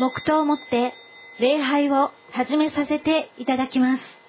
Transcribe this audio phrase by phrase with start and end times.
[0.00, 0.94] 黙祷をもって
[1.40, 4.19] 礼拝を始めさせていただきます。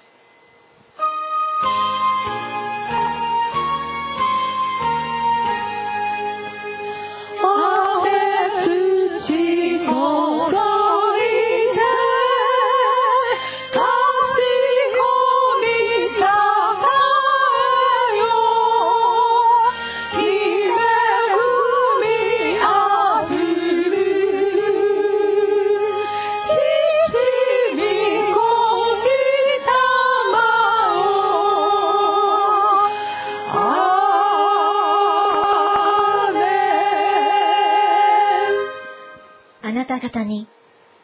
[40.11, 40.47] 方に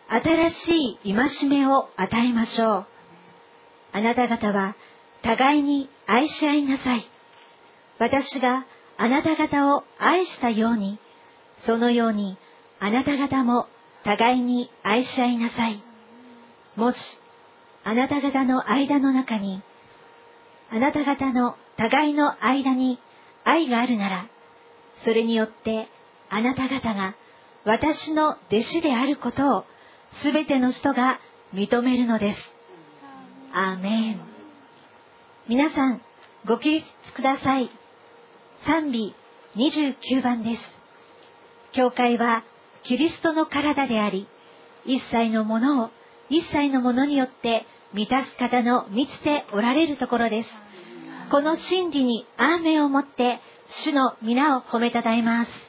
[0.10, 2.88] 新しい戒めを与えましょう。
[3.94, 4.76] あなた方は
[5.24, 7.10] 互いに愛し合いなさい。
[8.00, 8.66] 私が
[8.98, 11.00] あなた方を愛したように、
[11.66, 12.38] そのように
[12.80, 13.68] あなた方も
[14.04, 15.82] 互いに愛し合いなさい。
[16.76, 16.98] もし、
[17.84, 19.62] あなた方の間の中に、
[20.72, 23.00] あなた方の互いの間に
[23.44, 24.28] 愛があるなら、
[25.04, 25.88] それによって
[26.30, 27.16] あなた方が
[27.68, 29.66] 私の弟子であることを
[30.22, 31.20] すべての人が
[31.54, 32.40] 認めるのです。
[33.52, 34.22] アーメン。
[35.50, 36.02] 皆さん、
[36.46, 37.70] ご起立ください。
[38.66, 39.14] 賛美
[39.58, 40.62] 29番です。
[41.74, 42.46] 教会は
[42.84, 44.30] キリストの体であり、
[44.86, 45.90] 一切のものを
[46.30, 50.50] 一切のものによって満たす方の満ちておられるところです。
[51.30, 55.67] この真理にアーメンをもって主の皆を褒めたたえます。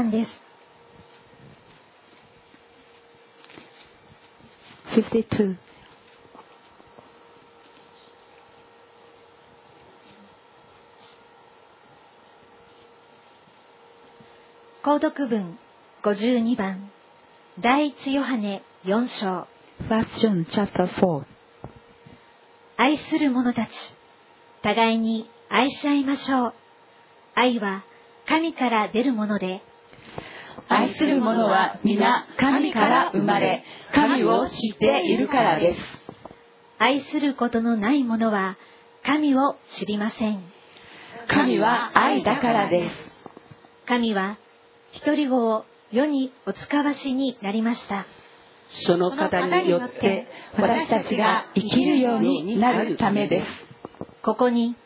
[0.00, 0.30] 52番です。
[4.96, 5.56] 52.
[14.82, 15.58] 購読文
[16.02, 16.90] 52番
[17.60, 19.46] 第一ヨハネ4章
[19.88, 21.24] First John chapter 4.
[22.78, 23.70] 愛する者たち
[24.62, 26.54] 互いに愛し合いましょう
[27.34, 27.84] 愛は
[28.26, 29.60] 神から出るもので
[30.68, 33.64] 愛する者は皆神から生まれ
[33.94, 35.80] 神を知っているからです。
[36.78, 38.56] 愛することのない者は
[39.04, 40.42] 神を知りません。
[41.28, 42.94] 神は愛だからです。
[43.86, 44.38] 神は
[44.92, 48.06] 一人子を世にお使わしになりました。
[48.68, 53.46] その方によって私たちが生きるようになるためです。
[54.22, 54.76] ここに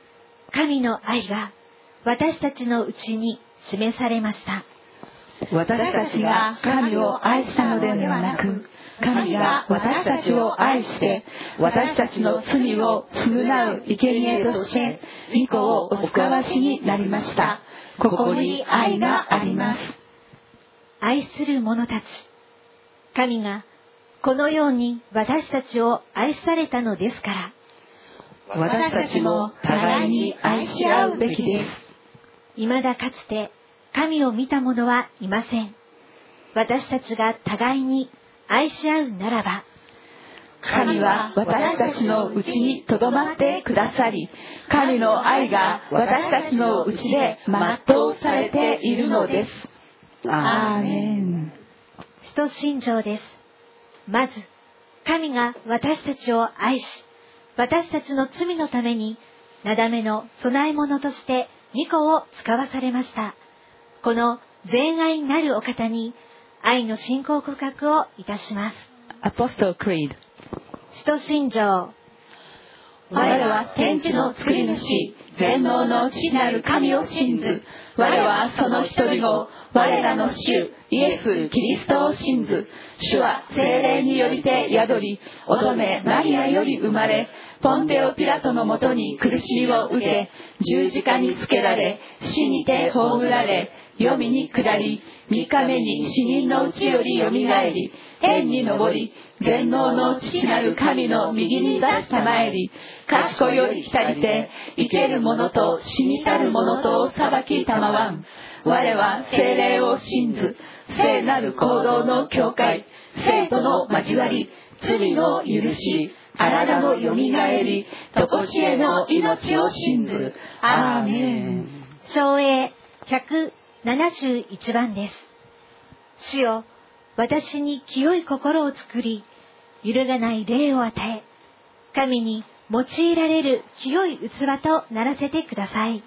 [0.52, 1.52] 神の愛が
[2.04, 4.64] 私たちのうちに示されました
[5.52, 8.66] 私たちが神を愛したのではなく
[9.00, 11.24] 神が私たちを愛して
[11.58, 15.00] 私たちの罪を償う生贄として
[15.34, 17.60] 御子をお使わしになりました
[17.98, 20.04] ここに愛があります
[21.06, 22.04] 愛する者たち。
[23.14, 23.66] 神が
[24.22, 27.52] このように私たちを愛されたのですから。
[28.48, 31.70] 私たちも互いに愛し合うべきです。
[32.56, 33.50] 未だかつて
[33.94, 35.74] 神を見た者はいません。
[36.54, 38.10] 私たちが互いに
[38.48, 39.64] 愛し合うならば、
[40.60, 44.28] 神は私たちのうちにとどまってくださり、
[44.68, 49.50] 神の愛が私たちのうちで全うされているのです。
[50.26, 51.52] アーメン。
[52.22, 53.22] 使徒信条です。
[54.08, 54.32] まず、
[55.04, 57.04] 神が私たちを愛し、
[57.56, 59.18] 私たちの罪のために、
[59.64, 63.34] なだめの供え物として御子を使わされました。
[64.04, 64.38] この
[64.70, 66.12] 全愛なるお方に、
[66.62, 68.76] 愛の信仰告白をいたします。
[69.22, 70.10] Apostle Creed.
[70.92, 71.94] 使徒信条、
[73.10, 77.62] 我は天地の作り主、全能の父なる神を信ず。
[77.96, 82.68] 我はその一人子、我らの主、イエス・キリストを信ず。
[82.98, 87.26] 主は精霊によりて宿り、乙女マリアより生まれ、
[87.64, 90.28] ポンテオ・ピラトのもとに苦しみを受け、
[90.60, 95.00] 十字架につけられ、死にて葬られ、黄泉に下り、
[95.30, 97.90] 三日目に死人のうちよりよみがえり、
[98.20, 102.70] 天に昇り、全能の父なる神の右に座したまえり、
[103.06, 108.26] 賢より来りて、生ける者と死にたる者とを裁きたまわん。
[108.66, 110.54] 我は精霊を信ず、
[110.98, 112.84] 聖なる行動の教会、
[113.16, 114.50] 生徒の交わり、
[114.82, 120.34] 罪の許し、体のよみがえり、とこしえの命を信ず。
[120.60, 121.68] アーメン。
[122.08, 122.72] 昭栄
[123.06, 125.14] 171番です。
[126.32, 126.64] 主よ、
[127.16, 129.24] 私に清い心を作り、
[129.82, 131.22] 揺るがない霊を与え、
[131.94, 136.02] 神に用いられる清い器とならせてください。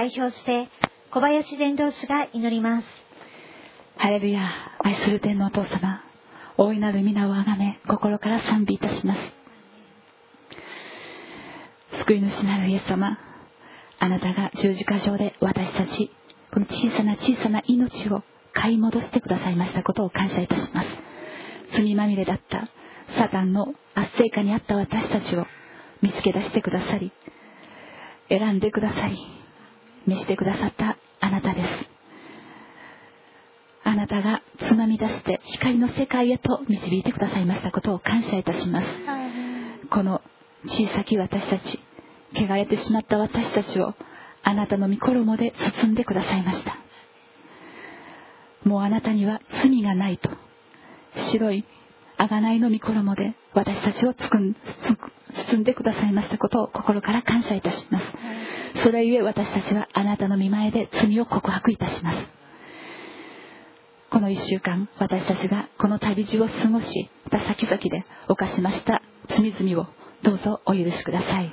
[0.00, 0.70] 代表して
[1.10, 2.86] 小林伝道師が祈ります。
[3.98, 6.02] ハレルヤ愛する天のお父様
[6.56, 9.20] 大いなる皆をあがめ心から賛美いたします
[11.98, 13.18] 救い主なるイエス様
[13.98, 16.10] あなたが十字架上で私たち
[16.50, 18.22] この小さな小さな命を
[18.54, 20.88] 買い戻してくださいましたことを感謝いたします
[21.74, 22.70] 罪まみれだった
[23.18, 25.46] サタンの圧政下にあった私たちを
[26.00, 27.12] 見つけ出してくださり
[28.30, 29.39] 選んでくださり
[30.10, 31.68] 召してくださったあなたです。
[33.84, 38.86] あなたがつまみ出して光の世界へと導いてくださいましたことを感謝いたします。
[39.88, 40.20] この
[40.66, 41.78] 小さき私たち
[42.34, 43.94] 汚れてしまった私たちを
[44.42, 45.52] あなたの御衣で
[45.82, 46.76] 包んでくださいました。
[48.64, 50.28] もうあなたには罪がないと
[51.30, 51.64] 白い
[52.18, 58.04] 贖いの御衣で私たちを包んでくださいましたことを心から感謝いたします。
[58.76, 62.28] それゆえ私たちはあなたの見前で罪を告白いたします。
[64.10, 69.86] この1週間私たちがこの旅路を過ごしまた先々で犯しました罪々を
[70.22, 71.52] どうぞお許しください。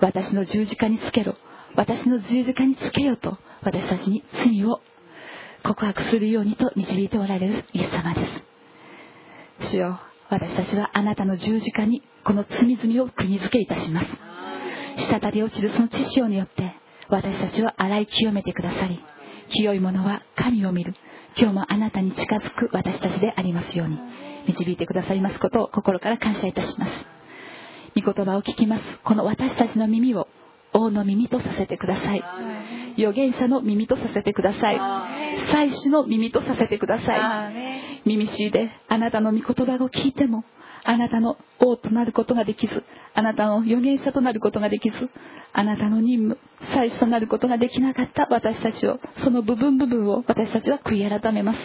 [0.00, 1.34] 私の十字架につけろ
[1.74, 4.80] 私の十字架につけよと私たちに罪を
[5.62, 8.24] 告白するようにと導いておられるイエス様で
[9.60, 9.70] す。
[9.72, 10.00] 主よ
[10.30, 14.29] 私たちはあなたの十字架にこの罪々を国付けいたします。
[15.08, 16.74] 滴り落ちるその知潮によって
[17.08, 19.00] 私たちを洗い清めてくださり
[19.48, 20.94] 清いものは神を見る
[21.36, 23.98] 今日もあなたに近づく私たちでありますように
[24.46, 26.92] 導いてくださいますことを心から感謝いたします
[28.00, 30.28] 御言葉を聞きますこの私たちの耳を
[30.72, 32.24] 王の耳とさせてください
[32.96, 34.80] 預言者の耳とさせてください
[35.50, 40.44] 祭司の耳とさせてください耳しいであなたの御言葉を聞いても
[40.84, 42.84] あなたの王となることができず
[43.14, 45.10] あなたの預言者となることができず
[45.52, 46.38] あなたの任務
[46.74, 51.58] 祭司となることができなかった私たちをその部分部分を私たちは悔い改めます。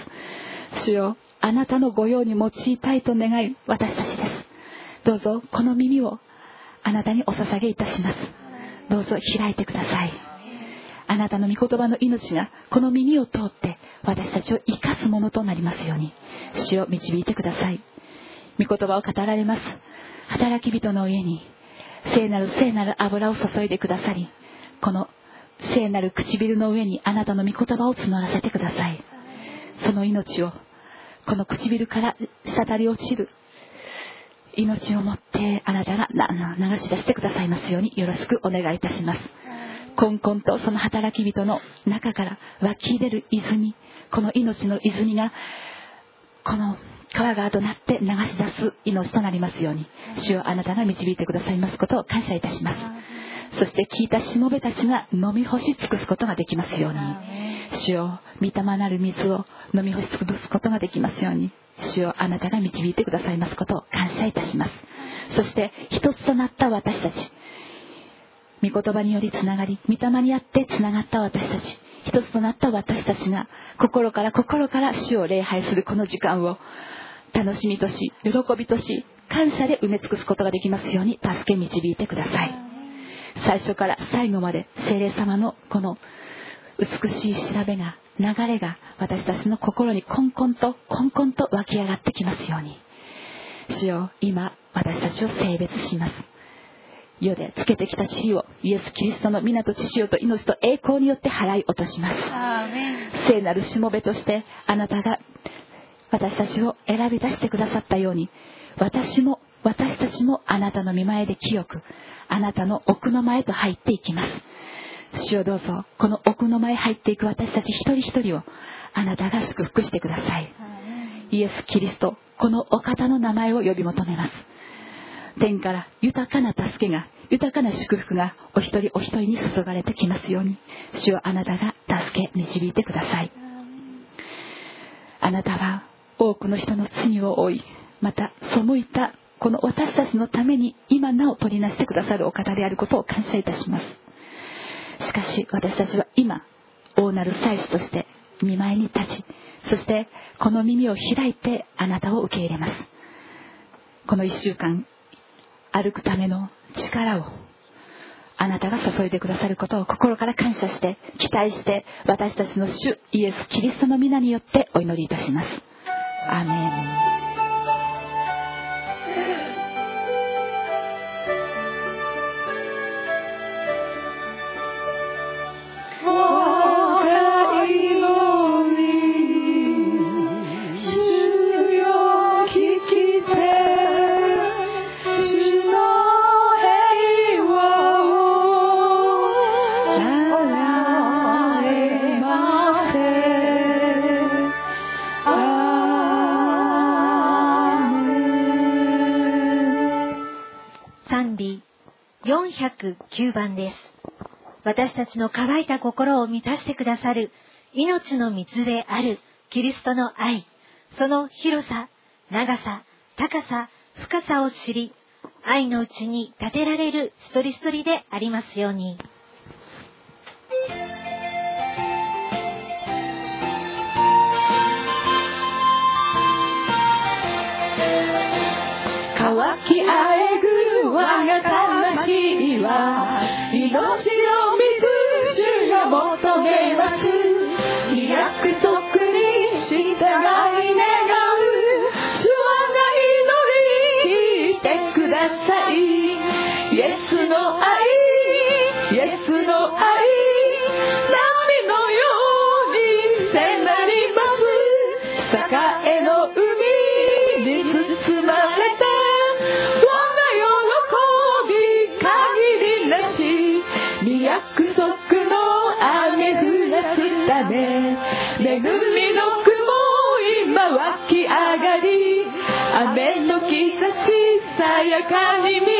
[0.86, 4.32] 主よあなたの御用に用いたいと願い私たちです。
[5.06, 6.20] どうぞこの耳を
[6.84, 8.18] あなたにお捧げいたします。
[8.90, 10.14] どうぞ開いてください。
[11.08, 16.14] あなたの御言葉の命がこの耳を通って私たちを生かすものとなりますように。
[16.56, 17.82] 主を導いてください。
[18.60, 19.62] 御言葉を語られます。
[20.28, 21.42] 働き人の上に
[22.14, 24.28] 聖なる聖なる油を注いでくださり
[24.82, 25.10] この
[25.74, 29.04] 聖なる唇の上にあなたの御言葉を募らせてください。
[29.84, 30.52] その命を
[31.26, 33.30] この唇から滴り落ちる
[34.56, 39.20] 命をもってあなたが流し出してくださいますようによろしくお願いいたします。
[39.96, 43.76] こんこんとその働き人の中から湧き出る泉
[44.12, 45.32] この命の泉が
[46.44, 46.78] この
[47.16, 52.78] 川川となって流し出す命となりますように主をあなたが導いてくださいますことを感謝いたします。
[53.60, 57.00] そして聞いたしもべたちが飲み干し尽くすことができますように
[57.78, 58.10] 主を
[58.42, 64.72] 御霊なる水を飲み干し尽くすことができますように主をあなたが導いてくださいますことを感謝いたします。
[65.36, 67.32] そして一つとなった私たち
[68.62, 73.48] 御言葉によりつながり御霊にあってつながった私たち一つとなった私たちが
[73.80, 76.58] 心から心から主を礼拝するこの時間を
[77.36, 82.56] 楽しみとし喜びとし感謝で埋め尽くすことができますように助け導いてください。
[83.46, 85.98] 最初から最後まで精霊様のこの
[86.80, 92.80] 美しい調べが流れが私たちの心にコンコンとコンコンと湧き上がってきますように。
[93.70, 96.14] 主よ今私たちを性別します。
[97.20, 102.16] 世でつけてきた地位をイエス・キリストの皆と血潮と命と栄光によって払い落とします。
[103.28, 105.20] 聖なるしもべとしてあなたが
[106.12, 108.30] 私たちを選び出してくださったように
[108.78, 111.82] 私も私たちもあなたの見前で清く
[112.28, 114.30] あなたの奥の前と入っていきます。
[115.28, 118.44] 主をどうぞこの奥の前入っていく私たち一人一人を
[118.94, 120.54] あなたが祝福してください。
[121.32, 124.32] イエス・キリストこのお方の名前を呼び求めます。
[125.40, 130.58] 天から豊かな助けが豊かな祝福がお一人お一人に注がれてきますように
[130.94, 133.32] 主をあなたが助け導いてください。
[135.22, 135.84] あなたは
[136.18, 137.64] 多くの人の罪を負い
[138.02, 145.06] また背いたこの私たちのために今なお取りなしてくださるお方であることを感謝いたします。
[145.08, 146.44] しかし私たちは今
[146.96, 148.08] 大なる祭司として
[148.42, 149.26] 見舞いに立ち
[149.68, 150.08] そして
[150.40, 152.74] この耳を開いてあなたを受け入れます。
[154.08, 154.86] この1週間
[155.72, 157.26] 歩くための力を
[158.38, 165.75] あなたが注いでくださることを心から感謝して期待して私たちの主イエス・キリストの皆によってお祈りいたします。
[166.28, 167.15] Amén.
[202.70, 203.78] 709番です。
[204.64, 207.32] 私たちの乾いた心を満たしてくださる
[207.74, 209.20] 命の水である
[209.50, 210.48] キリストの愛、
[210.98, 211.90] その広さ、
[212.32, 212.84] 長さ、
[213.18, 214.94] 高さ、深さを知り、
[215.44, 218.98] 愛のうちに立てられる一人一人でありますように。
[229.18, 230.40] 乾きあえ
[230.84, 231.65] ぐ我が
[232.66, 233.22] は
[233.54, 234.82] 命の水
[235.38, 237.06] 主が求めます。
[237.94, 238.74] 約束
[239.14, 239.22] に
[239.62, 241.38] 従い願う。
[242.18, 243.30] 主はが祈
[243.62, 245.74] り聞いてください。
[245.76, 247.66] イエスの愛
[248.92, 249.82] イエスの愛
[251.12, 251.22] 波
[251.68, 251.98] のよ
[252.68, 253.38] うに迫
[253.86, 254.44] ります。
[255.36, 256.25] 栄えの
[275.08, 275.75] さや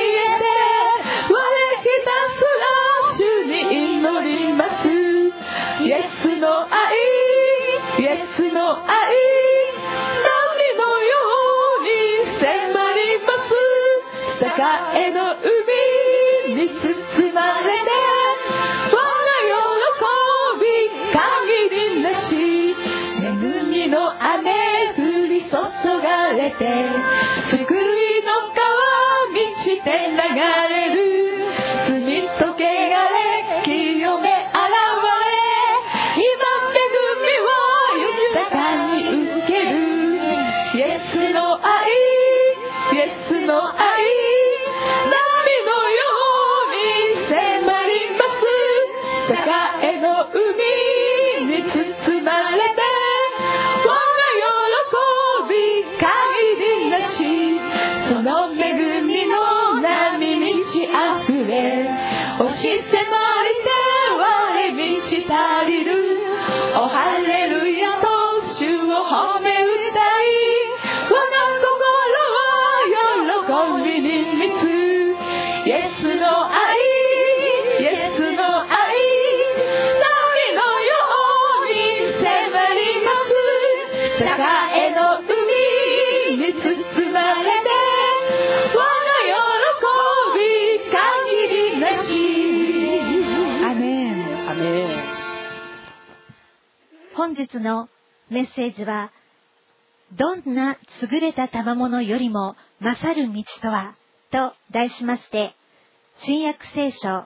[97.36, 97.90] 日の
[98.30, 99.12] メッセージは、
[100.14, 103.96] どんな優れた賜物よりも勝る道とは、
[104.32, 105.56] と題しまして、
[106.20, 107.26] 新約聖書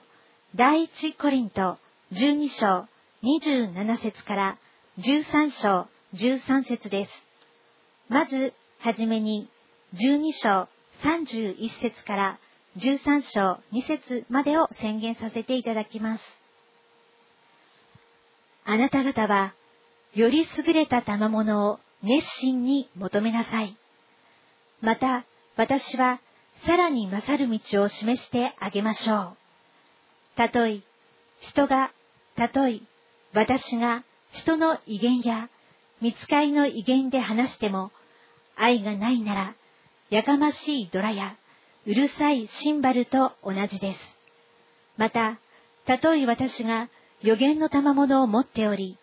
[0.55, 1.77] 第一コリント
[2.13, 2.87] 12章
[3.23, 4.57] 27節から
[4.97, 7.11] 13章13節です。
[8.09, 9.49] まず、はじめに
[9.93, 10.67] 12章
[11.03, 12.39] 31節から
[12.77, 16.23] 13章2節までを宣言させていただきます。
[18.65, 19.53] あなた方は、
[20.15, 23.77] より優れた賜物を熱心に求めなさい。
[24.81, 26.19] また、私は
[26.65, 29.37] さらに勝る道を示してあげましょう。
[30.35, 30.81] たとえ、
[31.41, 31.91] 人が、
[32.35, 32.81] たとえ、
[33.33, 35.49] 私が人の威厳や
[36.01, 37.91] 見つかりの威厳で話しても、
[38.55, 39.55] 愛がないなら、
[40.09, 41.35] やかましいドラや、
[41.85, 43.99] うるさいシンバルと同じです。
[44.97, 45.39] また、
[45.85, 46.89] たとえ私が
[47.21, 48.97] 予言の賜物を持っており、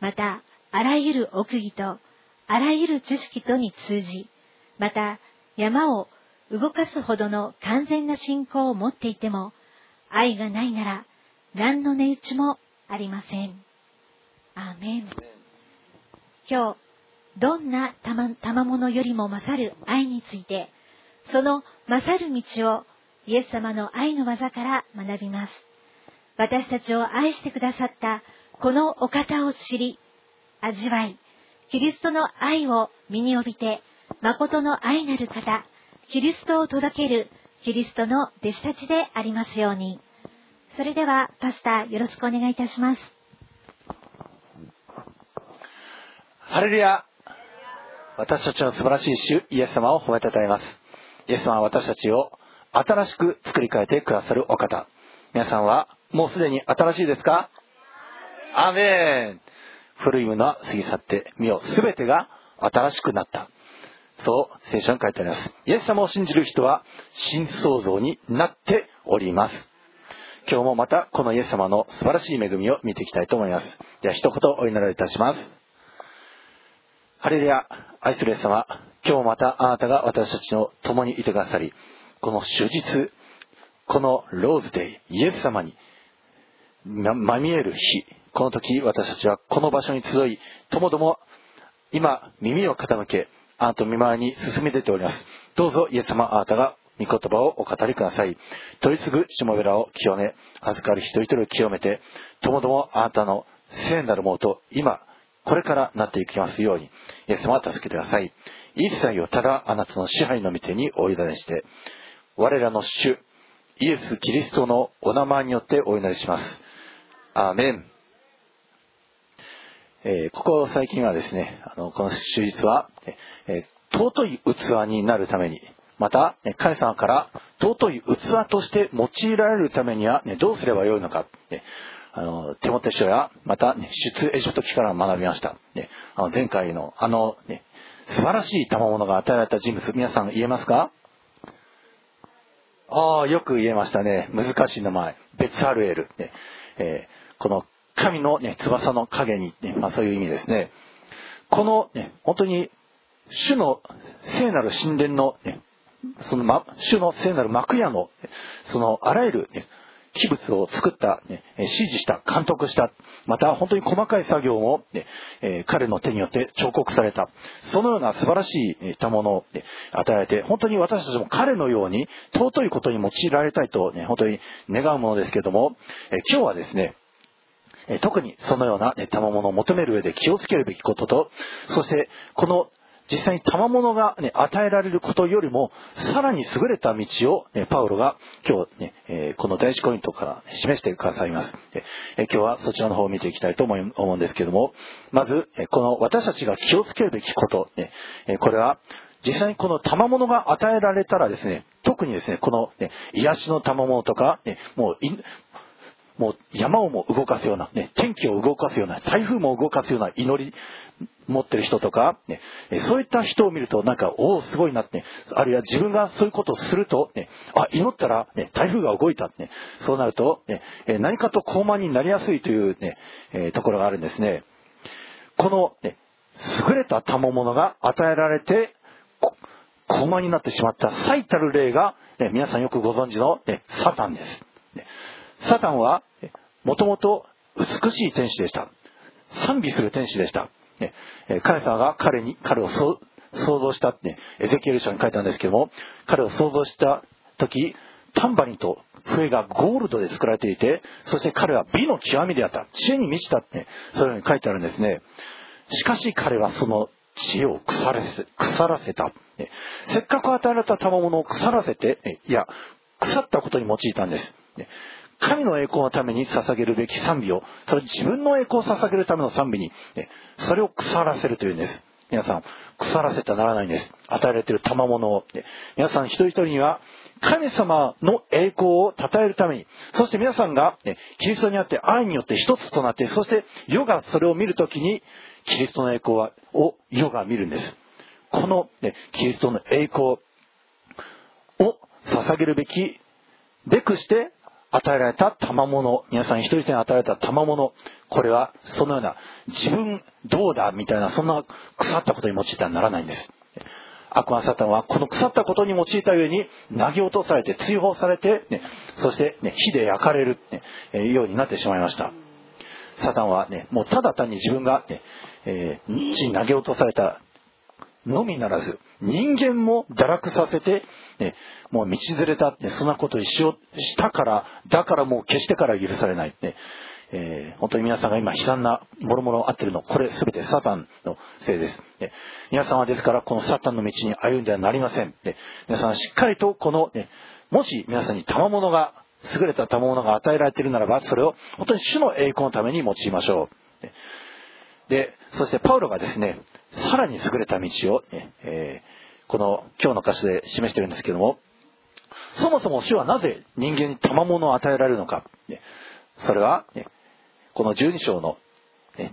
[0.00, 1.98] また、あらゆる奥義と、
[2.48, 4.28] あらゆる知識とに通じ、
[4.78, 5.20] また、
[5.56, 6.08] 山を
[6.50, 9.52] 動かすほどの完全な信仰を持っていても、
[10.10, 11.04] 愛がないなら、
[11.54, 12.58] 何の値打ちも
[12.88, 13.62] ありません。
[14.54, 15.10] アーメン。
[16.48, 16.76] 今日、
[17.38, 20.70] どんな賜物よりも勝る愛について、
[21.30, 22.42] その勝る道
[22.74, 22.84] を
[23.26, 25.52] イエス様の愛の技から学びます。
[26.36, 28.22] 私たちを愛してくださった
[28.58, 29.98] このお方を知り、
[30.62, 31.18] 味わい、
[31.70, 33.82] キリストの愛を身に帯びて、
[34.20, 35.64] 誠の愛なる方、
[36.08, 37.30] キリストを届ける
[37.62, 40.00] キリストの弟子たちでありますように。
[40.76, 43.00] それでは、パスタよろしくお願いいたします。
[46.38, 47.04] ハレルヤ。
[48.16, 50.80] 私たちの素晴らしい主イエス様を褒めたたえます。
[51.26, 52.30] イエス様は私たちを
[52.72, 54.86] 新しく作り変えてくださるお方。
[55.34, 57.48] 皆さんはもうすでに新しいですか？
[58.54, 59.40] アメン。
[60.02, 63.50] 古いものは過ぎ去って見よ全てが新しくなった。
[64.24, 65.50] そう聖書に書いてあります。
[65.66, 66.84] イエス様を信じる人は
[67.14, 69.68] 新創造になっております。
[70.50, 73.78] 今日もまたこのイエス様の素晴らしい恵みを見ていきたいと思います。
[74.02, 75.62] では一言お祈りいたします。
[77.18, 77.66] ハレルヤ
[78.00, 78.66] 愛するイエス様
[79.04, 81.72] 今日またあなたが私たちの共にいてくださり
[82.20, 82.82] この終日
[83.86, 85.76] このローズデイイエス様に
[86.84, 90.38] まみえる日この時私たちはこの場所に集い
[90.70, 91.18] ともども
[91.92, 98.36] 今耳を傾けあなたの見舞いに進め出ておりますどうぞイエス様あなたが御言葉をお語りください。
[98.80, 102.00] 取り継ぐしもべらを清め、預かる一人一人を清めて、
[102.42, 103.46] ともどもあなたの
[103.88, 105.00] 聖なるものと今、
[105.44, 106.84] これからなっていきますように、
[107.28, 108.32] イエス様は助けてください。
[108.74, 111.64] 一切をただあなたの支配の御手にお委ねして、
[112.36, 113.18] 我らの主、
[113.78, 116.61] イエス・キリストのお名前によってお祈りします。
[117.34, 117.84] アーメン。
[120.04, 122.90] えー、ここ最近はですね、あの、この手術は、
[123.46, 125.62] えー、尊い器になるために、
[125.98, 131.62] また、ね、神様から尊い器として用いられるためには、ね、どうすればよいのか、ね、
[132.12, 135.56] あの、手元書や、また、ね、出エジプト記から学びました。
[135.74, 137.62] ね、あの前回の、あの、ね、
[138.08, 140.90] 素晴らしい賜物が与えられた人物、皆さん言えますか？
[142.90, 144.28] ああ、よく言えましたね。
[144.34, 145.16] 難しい名前。
[145.38, 146.10] ベツアルエル。
[146.18, 146.30] ね
[146.76, 147.08] え、
[147.42, 147.64] この
[147.96, 150.70] 神の、ね、翼の影に、ね、まあ、そういう意味ですね。
[151.50, 152.70] この、ね、本当に、
[153.30, 153.80] 主の
[154.38, 155.60] 聖なる神殿の、ね、
[156.20, 158.10] その、ま、主の聖なる幕屋の、
[158.66, 159.66] その、あらゆる、ね、
[160.14, 162.92] 器物を作った、ね、指示した、監督した、
[163.26, 165.06] また本当に細かい作業も、ね
[165.40, 167.28] え、彼の手によって彫刻された、
[167.72, 174.38] そのような素晴らしいたものを、ね、与えられて、本当に私たちも彼のように尊いことに用いられたいと、ね、本当に
[174.70, 175.76] 願うものですけども、
[176.10, 176.94] え、今日はですね、
[178.00, 181.30] 特にそのような賜物を求める上で気をつけるべきことと、
[181.68, 182.68] そしてこの
[183.10, 188.16] 実際に賜物が、与えられることよりも、さらに優れた道を、パウロが
[188.48, 191.54] 今日、この第一コイントから、示してくださいます。
[192.16, 194.72] 今日はそちらの方を見ていきたいと思うんですけども、
[195.10, 197.68] まず、この私たちが気をつけるべきこと、
[198.38, 198.78] これは、
[199.24, 204.98] 実際にこの賜物が与えられたらですね、特にですね、この、ね、癒しの賜物とか、ね、もう
[206.18, 210.54] もう山をも動かすような、ね、天気を動かすような、台風も動かすような祈り
[211.26, 212.40] 持ってる人とか、ね、
[212.86, 219.50] そういった人を見るとなんか、おお、すごいなって、あるいは自分がそういうことをすると、ね、あ、祈ったら、ね、台風が動いたって、ね、
[219.86, 220.62] そうなると、ね、
[220.98, 222.96] 何かと高慢になりやすいというね、
[223.32, 224.44] えところがあるんですね。
[225.36, 225.96] この、ね、
[226.68, 228.74] 優れた賜物が与えられて、
[229.88, 234.44] 高慢になってしまった最たる例が、ね、皆さんよくご存知の、ね、サタンです。
[234.74, 234.86] ね
[235.42, 236.02] サタンは、
[236.64, 237.26] もともと
[237.56, 238.68] 美しい天使でした。
[239.46, 240.48] 賛美する天使でした。
[240.80, 240.92] ね、
[241.42, 242.98] 神様が彼に、彼を想
[243.32, 245.70] 像したって、エゼキエル書に書いたんですけども、
[246.06, 247.02] 彼を想像した
[247.38, 247.74] 時、
[248.14, 252.66] タンバリンと笛がゴールドで作られていて、そして彼は美の極みであった。
[252.72, 255.02] 知恵に満ちたって、そういうふうに書いてあるんですね。
[255.70, 259.12] しかし彼はその知恵を腐らせ腐らせた、
[259.86, 262.46] せっかく与えられた賜物を腐らせて、いや、
[263.00, 264.34] 腐ったことに用いたんです。
[265.22, 269.70] 神の栄光のために捧げるべき賛美を、それ自分の栄光を捧げるための賛美に、
[270.38, 271.84] それを腐らせるというんです。
[272.10, 272.44] 皆さん、
[272.76, 273.88] 腐らせてはならないんです。
[274.08, 275.24] 与えられている賜物を。
[275.76, 276.80] 皆さん一人一人には、
[277.20, 280.76] 神様の栄光を称えるために、そして皆さんが、
[281.18, 285.04] キリストにあって愛によって一つとなって、そして世がそれを見るときに、
[285.44, 287.76] キリストの栄光を世が見るんです。
[288.32, 290.18] この、ね、キリストの栄光を
[292.06, 292.98] 捧げるべき
[293.66, 294.32] べくして
[294.74, 297.72] 与えられた賜物、皆さん一人一人与えられた賜物、
[298.08, 299.16] これはそのような
[299.48, 301.44] 自分どうだみたいなそんな
[301.76, 303.30] 腐ったことに用いてはならないんです。
[304.14, 308.62] 悪魔サタンはこの腐ったことに用いた上に投げ落とされて追放されて、ね、
[308.96, 312.12] そして、ね、火で焼かれる、ね、えようになってしまいました。
[312.96, 315.02] サタンはね、もうただ単に自分がね、
[315.44, 317.20] えー、地に投げ落とされた
[318.06, 320.82] のみならず、人間も堕落させて、
[321.18, 321.34] ね、
[321.70, 326.34] もう道連れだって、そんなことをししたから、だからもう決してから許されない。
[326.40, 326.54] ね
[327.14, 331.78] えー、本当に皆さんが今悲惨なもろもろあってるの、これ全てサタンのせいです。
[332.00, 332.10] ね、
[332.50, 335.14] 皆さんはですから、このサタンの道に歩んではなりません。
[335.22, 335.36] ね、
[335.68, 337.10] 皆さんはしっかりとこの、ね、
[337.50, 338.94] もし皆さんに賜物が、
[339.38, 343.86] 優れた賜物が与えられているならば、それを本当に主の栄光のために用いましょう。
[344.92, 346.38] で、そしてパウロがですね、
[346.90, 351.38] さらに優れた道を、ね、えー、この今日の箇所で示してるんですけども、
[352.36, 355.24] そもそも主はなぜ人間に賜物を与えられるのか。
[355.48, 355.62] ね、
[356.26, 356.86] それは、ね、
[357.54, 358.36] この12章の、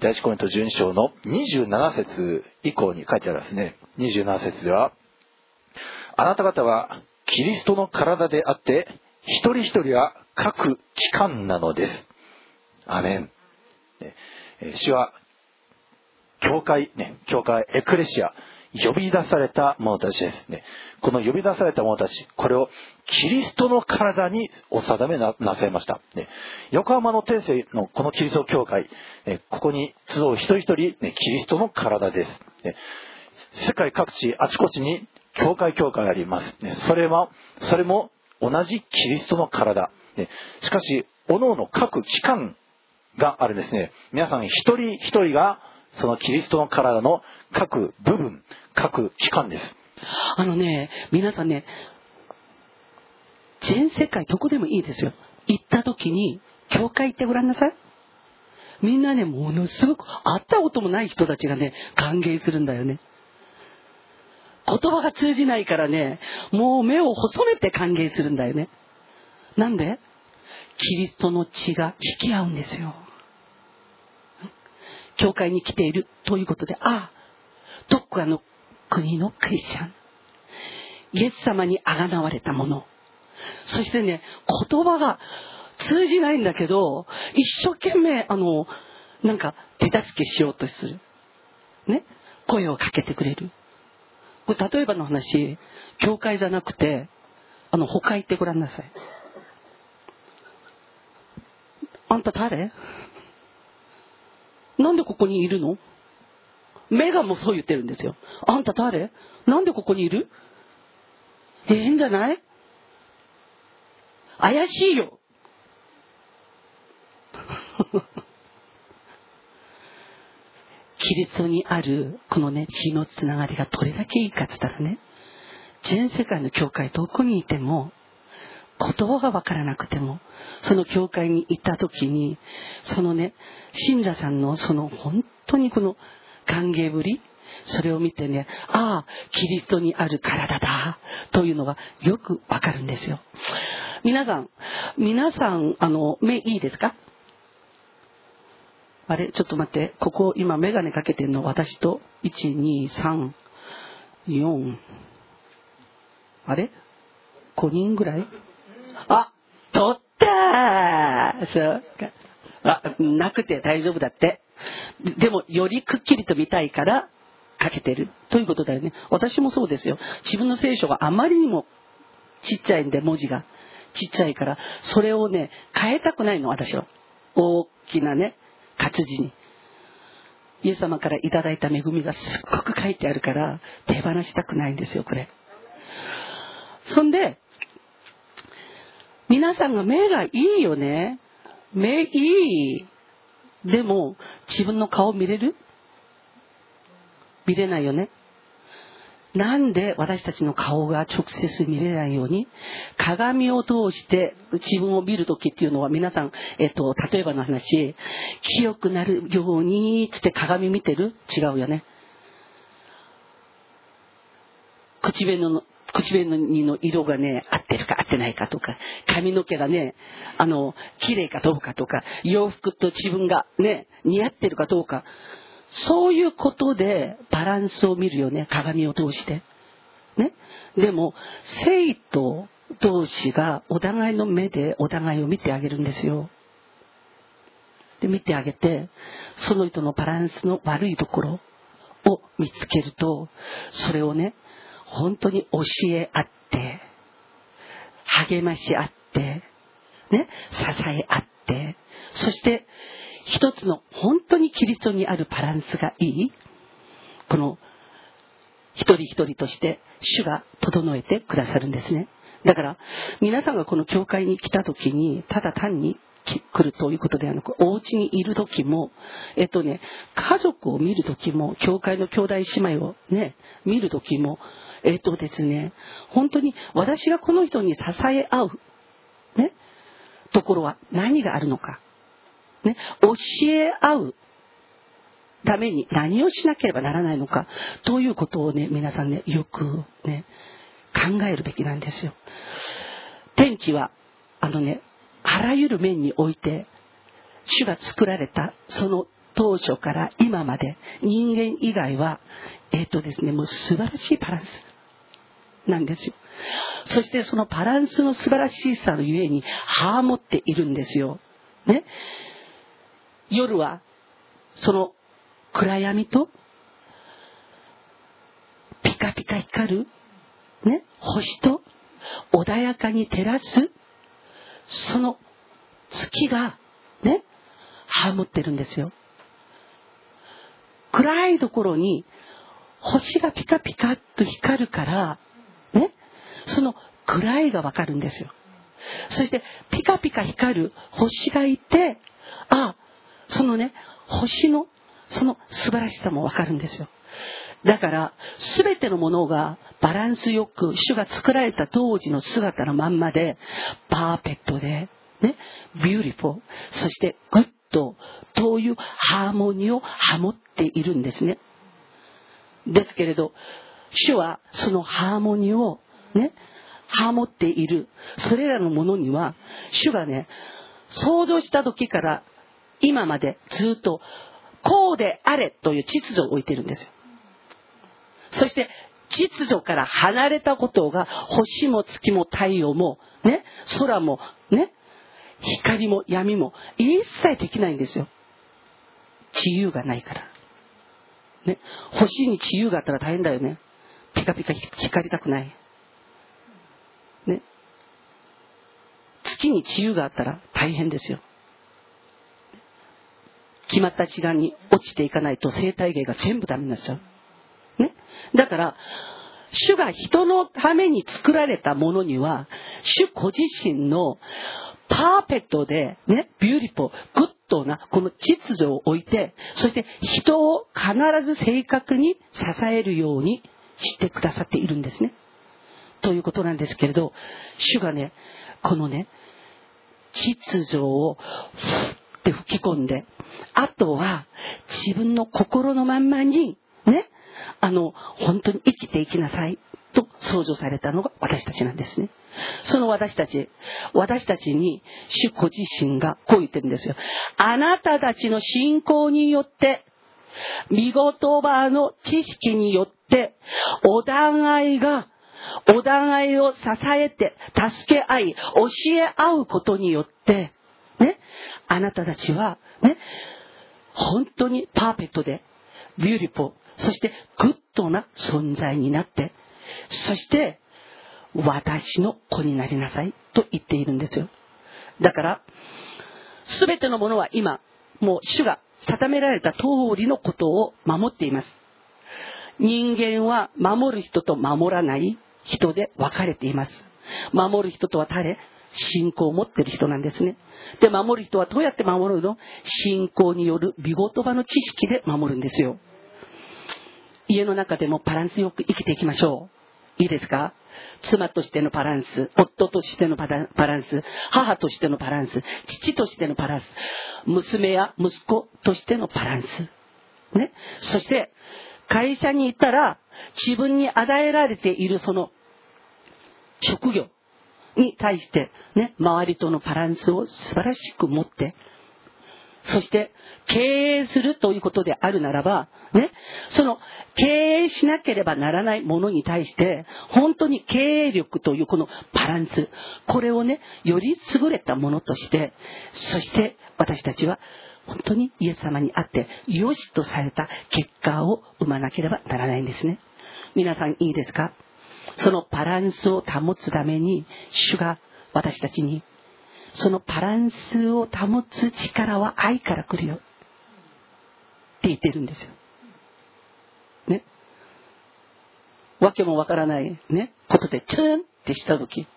[0.02, 3.78] 第一コメント12章の27節以降に書いてあるんですね。
[4.00, 4.92] 27節では、
[6.18, 8.86] あなた方はキリストの体であって、
[9.24, 12.08] 一人一人は各機関なのです。
[12.86, 13.32] アメン。
[14.76, 15.14] 主は
[16.42, 18.34] 教会、ね、教会、エクレシア、
[18.74, 20.64] 呼び出された者たちですね。
[21.02, 22.70] この呼び出された者たち、これを
[23.06, 26.00] キリストの体にお定めななさいました。
[26.16, 26.28] ね、
[26.72, 28.88] 横浜の天性のこのキリスト教会、
[29.26, 32.42] ね、ここに集う一人一人、ね、キリストの体です。
[32.64, 32.76] ね、
[33.66, 36.56] 世界各地、あちこちに教会教会があります。
[36.62, 37.30] ね、それは、
[37.62, 39.90] それも同じキリストの体。
[40.16, 40.30] ね、
[40.62, 42.56] しかし、各々各機関
[43.18, 43.92] があるんですね。
[44.12, 45.60] 皆さん一人一人が
[45.94, 47.22] そのキリストの体の
[47.52, 49.76] 各部分、各機関です。
[50.38, 51.66] あのね、皆さんね、
[53.62, 55.14] 全世界どこでもいいですよ。
[55.48, 57.76] 行った時に、教会行ってごらんなさい。
[58.82, 63.00] みんなね、ものすごく、会ったこともない人たちがね、歓迎するんだよね。
[64.68, 66.20] 言葉が通じないからね、
[66.52, 68.70] もう目を細めて歓迎するんだよね。
[69.58, 70.00] なんで？
[70.78, 72.94] キリストの血が引き合うんですよ。
[75.20, 77.12] 教会に来ているということで、ああ、
[77.90, 78.42] どっかの
[78.90, 79.94] 国のクリスチャン。
[81.12, 82.86] イエス様にあがなわれたもの。
[83.66, 84.22] そしてね、
[84.70, 85.20] 言葉が
[85.78, 87.06] 通じないんだけど、
[87.36, 88.66] 一生懸命、あの、
[89.24, 91.00] なんか手助けしようとする。
[91.88, 92.06] ね？
[92.48, 93.52] 声をかけてくれる。
[94.46, 95.58] これ例えばの話、
[96.00, 97.10] 教会じゃなくて、
[97.72, 98.92] あの、他行ってごらんなさい。
[102.08, 102.72] あんた誰？
[104.80, 105.78] なんでここにいるの？
[106.90, 108.16] メガもそう言ってるんですよ。
[108.48, 109.12] あんた誰？
[109.46, 110.28] なんでここにいる？
[111.66, 112.42] 変じゃない？
[114.40, 115.20] 怪しいよ。
[120.98, 125.00] キリストにあるこのね、血のつながりがどれだけいいかって言ったらね、
[125.84, 127.92] 全世界の教会どこにいても、
[128.80, 130.20] 言葉がわからなくても、
[130.62, 132.38] その教会に行った時に、
[132.84, 133.34] そのね、
[133.74, 135.98] 信者さんのその本当にこの
[136.46, 137.22] 歓迎ぶり、
[137.66, 141.00] それを見てね、ああ、キリストにある体だ、
[141.32, 143.20] というのがよくわかるんですよ。
[144.04, 144.50] 皆さん、
[144.98, 146.96] 皆さん、あの、目いいですか？
[149.08, 149.32] あれ？
[149.32, 149.94] ちょっと待って。
[150.00, 153.32] ここ、今、メガネかけてんの、私と、1、2、3、
[154.28, 154.78] 4、
[156.46, 156.72] あれ
[157.58, 158.28] ?5 人ぐらい？
[159.08, 159.34] あ、
[159.72, 162.12] 取ったーそうか
[162.64, 164.42] あ、なくて大丈夫だって。
[165.18, 167.10] でも、よりくっきりと見たいから、
[167.58, 168.10] かけてる。
[168.30, 168.94] ということだよね。
[169.10, 169.98] 私もそうですよ。
[170.24, 171.66] 自分の聖書があまりにも
[172.42, 173.46] ちっちゃいんで、文字が。
[173.94, 176.86] ちっちゃいから、それをね、変えたくないの、私は。
[177.36, 178.36] 大きなね、
[178.78, 179.34] 活字に。
[180.62, 185.30] イエス様からいただいた恵みがすっごく書いてあるから、手放したくないんですよ、これ。
[186.86, 187.40] そんで、
[189.30, 191.20] 皆さんが目がいいよね。
[191.74, 192.86] 目いい。
[193.66, 194.16] でも、
[194.48, 195.56] 自分の顔見れる？
[197.46, 198.10] 見れないよね。
[199.36, 202.48] なんで私たちの顔が直接見れないように、
[202.98, 207.96] 鏡を通して自分を見るときっていうのは皆さん、えっと、例えばの話、
[208.42, 211.14] 清くなるように、つって鏡見てる？
[211.38, 211.84] 違うよね。
[215.02, 215.64] 口紅の、
[215.94, 219.96] 口紅の色がね、合ってるかってないかとか、髪の毛がね、
[220.38, 225.04] あの、綺麗かどうかとか、洋服と自分がね、似合ってるかどうか、
[225.72, 229.44] そういうことでバランスを見るよね、鏡を通して。
[230.18, 230.34] ね。
[230.76, 231.14] でも、
[231.64, 232.48] 生徒
[232.82, 236.30] 同士がお互いの目でお互いを見てあげるんですよ。
[238.02, 238.90] で、見てあげて、
[239.38, 241.40] その人のバランスの悪いところ
[242.06, 243.30] を見つけると、
[243.72, 244.34] それをね、
[244.86, 246.89] 本当に教え合って、
[248.28, 249.44] 励まし合って、
[250.12, 251.76] ね、支え合って、
[252.14, 252.66] そして
[253.26, 256.34] 一つの本当にキリストにあるバランスがいい、
[257.30, 257.58] この
[258.74, 262.08] 一人一人として主が整えてくださるんですね。
[262.46, 262.78] だから
[263.22, 265.98] 皆さんがこの教会に来た時にただ単に
[266.52, 268.92] 来るということではなく、お家にいる時も、
[269.36, 269.82] えっとね、
[270.16, 272.44] 家族を見る時も、教会の兄弟姉
[272.76, 274.38] 妹をね、見る時も、
[274.84, 275.74] えっとですね、
[276.10, 278.52] 本当に私がこの人に支え合う、
[279.36, 279.54] ね、
[280.32, 281.80] ところは何があるのか。
[282.64, 283.14] ね、教
[283.48, 284.16] え合う
[285.46, 287.48] ために何をしなければならないのか
[287.84, 290.26] ということをね、皆さんね、よくね、
[290.94, 292.14] 考えるべきなんですよ。
[293.36, 293.92] 天地は、
[294.42, 294.82] あのね、
[295.24, 296.66] あらゆる面において、
[297.46, 302.20] 主が作られた、その当初から今まで、人間以外は、
[302.72, 304.69] えっ、ー、とですね、もう素晴らしいバランス
[305.70, 306.14] なんですよ。
[306.86, 311.20] そしてそのバランスの素晴らしさのゆえに、ハーモっているんですよ。
[311.66, 311.84] ね？
[313.30, 313.82] 夜は、
[314.56, 314.94] その
[315.54, 316.30] 暗闇と、
[318.82, 319.88] ピカピカ光る、
[320.64, 321.62] ね、星と、
[322.32, 323.70] 穏やかに照らす、
[324.68, 325.18] その
[325.92, 326.58] 月が、
[327.04, 327.24] ね、
[327.88, 328.92] ハモってるんですよ。
[330.92, 332.04] 暗いところに、
[332.80, 335.20] 星がピカピカと光るから、
[336.50, 338.30] その位がわかるんですよ。
[339.10, 341.98] そして、ピカピカ光る星がいて、
[342.50, 342.76] あ、
[343.28, 343.74] そのね、
[344.08, 344.68] 星の、
[345.10, 346.88] その素晴らしさもわかるんですよ。
[347.64, 353.38] だから、すべてのものがバランスよく、主が作られた当時の姿のまんまで、
[353.90, 354.88] パーペットで、
[355.22, 355.36] ね、
[355.84, 356.40] beautiful、
[356.72, 357.96] そして good
[358.34, 361.38] というハーモニーを保っているんですね。
[362.66, 363.34] ですけれど、
[363.92, 365.80] 主はそのハーモニーを
[366.14, 366.34] ね、
[366.88, 369.36] ハモっている、それらのものには、
[369.72, 370.28] 主がね、
[370.90, 372.24] 想像した時から
[372.80, 374.02] 今までずっと、
[374.64, 376.90] こうであれという秩序を置いてるんですよ。
[378.32, 378.70] そして、
[379.10, 383.44] 秩序から離れたことが、星も月も太陽も、ね、
[383.78, 384.20] 空も、
[384.52, 384.72] ね、
[385.64, 388.08] 光も闇も、一切できないんですよ。
[389.34, 390.24] 自由がないから。
[391.46, 391.60] ね、
[391.92, 393.58] 星に自由があったら大変だよね。
[394.14, 395.56] ピカピカ光りたくない。
[399.40, 401.20] 月に自由があったら大変ですよ。
[403.70, 407.82] 決まった時間に落ちていかないと生態芸が全部ダメになっちゃう。
[407.82, 407.94] ね。
[408.36, 408.76] だから、
[409.52, 412.48] 主が人のために作られたものには、
[412.82, 414.18] 主ご自身の
[414.90, 423.44] パーペットで、ね、 beautiful、 good なこの秩序を置いて、そして人を必ず正確に支えるように
[423.78, 425.14] してくださっているんですね。
[426.02, 427.14] ということなんですけれど、
[427.58, 428.14] 主がね、
[428.64, 429.08] このね、
[430.14, 431.68] 秩序をふ
[432.20, 433.06] って吹き込んで、
[433.54, 434.26] あとは
[434.86, 437.10] 自分の心のまんまに、ね、
[437.60, 439.60] あの、本当に生きていきなさい
[439.94, 442.10] と創造されたのが私たちなんですね。
[442.64, 443.50] その私たち、
[443.94, 446.96] 私たちに主ご自身がこう言ってるんですよ。
[447.38, 449.86] あなたたちの信仰によって、
[450.70, 453.36] 見事場の知識によって、
[453.84, 455.08] お互いが、
[455.74, 456.60] お互いを支
[456.94, 460.54] えて、助け合い、教え合うことによって、
[461.00, 461.20] ね、
[461.68, 462.98] あなたたちは、ね、
[463.94, 465.44] 本当にパーフェクトで、
[465.98, 469.34] beautiful、そして good な存在になって、
[469.90, 470.60] そして、
[471.36, 474.30] 私の子になりなさいと言っているんですよ。
[475.02, 475.42] だから、
[476.46, 477.60] すべてのものは今、
[478.00, 479.60] もう主が定められた通
[479.96, 481.60] りのことを守っています。
[482.60, 485.18] 人間は守る人と守らない
[485.50, 486.72] 人で分かれています。
[487.34, 488.38] 守る人とは誰？
[488.72, 490.38] 信仰を持ってる人なんですね。
[490.80, 492.38] で、守る人はどうやって守るの？
[492.64, 495.78] 信仰による見言葉の知識で守るんですよ。
[497.28, 499.50] 家の中でもバランスよく生きていきましょ
[500.00, 500.04] う。
[500.04, 500.54] いいですか？
[501.02, 503.42] 妻としてのバランス、夫としてのバラ
[503.78, 506.74] ンス、母としてのバランス、父としてのバランス、
[507.26, 509.68] 娘や息子としてのバランス。
[510.38, 510.54] ね？
[510.82, 511.34] そして、
[511.88, 513.00] 会社に行ったら、
[513.46, 515.32] 自分に与えられているその、
[516.62, 517.08] 職業
[517.76, 521.56] に対して、ね、周りとのバランスを素晴らしく持って、
[522.64, 523.12] そして
[523.46, 523.60] 経
[524.02, 526.12] 営するということであるならば、ね、
[526.50, 526.78] その
[527.16, 527.26] 経
[527.64, 532.70] 営しなければならないものに対して、本当に経営力というこのバランス、
[533.08, 535.54] これをね、より優れたものとして、
[535.94, 537.40] そして私たちは
[537.88, 543.00] 本当にイエス様に会って、良しとされた結果を生まなければならないんですね。
[543.56, 544.54] 皆さんいいですか？
[545.18, 548.00] そのバランスを保つために、主が
[548.34, 549.04] 私たちに
[549.74, 553.16] そのバランスを保つ力は愛から来るよ。
[553.16, 553.18] っ
[554.82, 555.50] て言ってるんですよ。
[557.08, 557.24] ね。
[559.00, 562.08] わけもわからないね、ことでツーンってした時、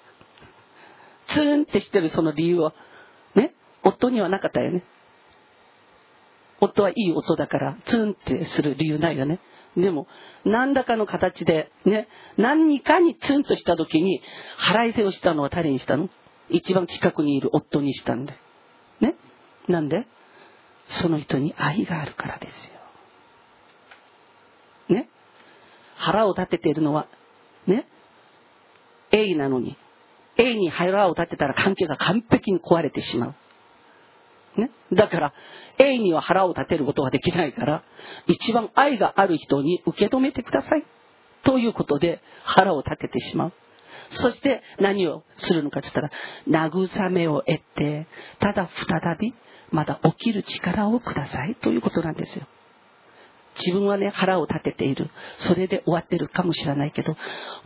[1.26, 2.74] ツーンってしてるその理由は、
[3.34, 4.84] ね、夫にはなかったよね。
[6.60, 9.40] 夫はいい音だから、ツーンってする理由ないよね。
[9.76, 10.06] でも、
[10.44, 14.20] 何らかの形で、ね、何かにツンとした時に、
[14.58, 16.10] 腹いせをしたのは誰にしたの？
[16.50, 18.34] 一番近くにいる夫にしたんで。
[19.00, 19.14] ね？
[19.68, 20.06] なんで？
[20.88, 22.72] その人に愛があるからですよ。
[24.94, 25.08] ね？
[25.96, 27.06] 腹を立てているのは、
[27.66, 27.86] ね
[29.10, 29.78] ？A なのに、
[30.36, 33.34] A に腹を立てたら関係が完璧に壊れてしまう。
[34.56, 34.70] ね。
[34.92, 35.34] だから、
[35.78, 37.82] A には腹を立てることができないから、
[38.26, 40.84] 一番愛がある人に受け止めてください。
[41.42, 43.52] ということで、腹を立ててしまう。
[44.10, 48.06] そして何をするのかって言ったら、慰めを得て、
[48.40, 49.34] ただ再び、
[49.70, 52.46] また起きる力をくださいということなんですよ。
[53.56, 55.10] 自分はね、腹を立てている。
[55.38, 57.16] それで終わってるかもしれないけど、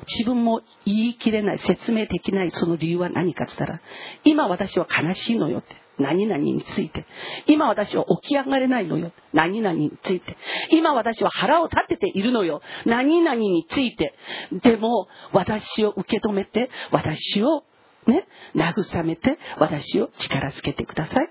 [0.07, 3.81] 自分も言い切れない、説明できないその理由は何かって言ったら、
[4.25, 5.86] 今私は悲しいのよって。
[5.99, 7.07] 何々について。
[7.47, 9.13] 今私は起き上がれないのよ。
[9.33, 10.37] 何々について。
[10.71, 12.61] 今私は腹を立てているのよ。
[12.85, 14.15] 何々について。
[14.63, 17.65] でも、私を受け止めて、私を
[18.07, 21.31] ね、慰めて、私を力づけてください。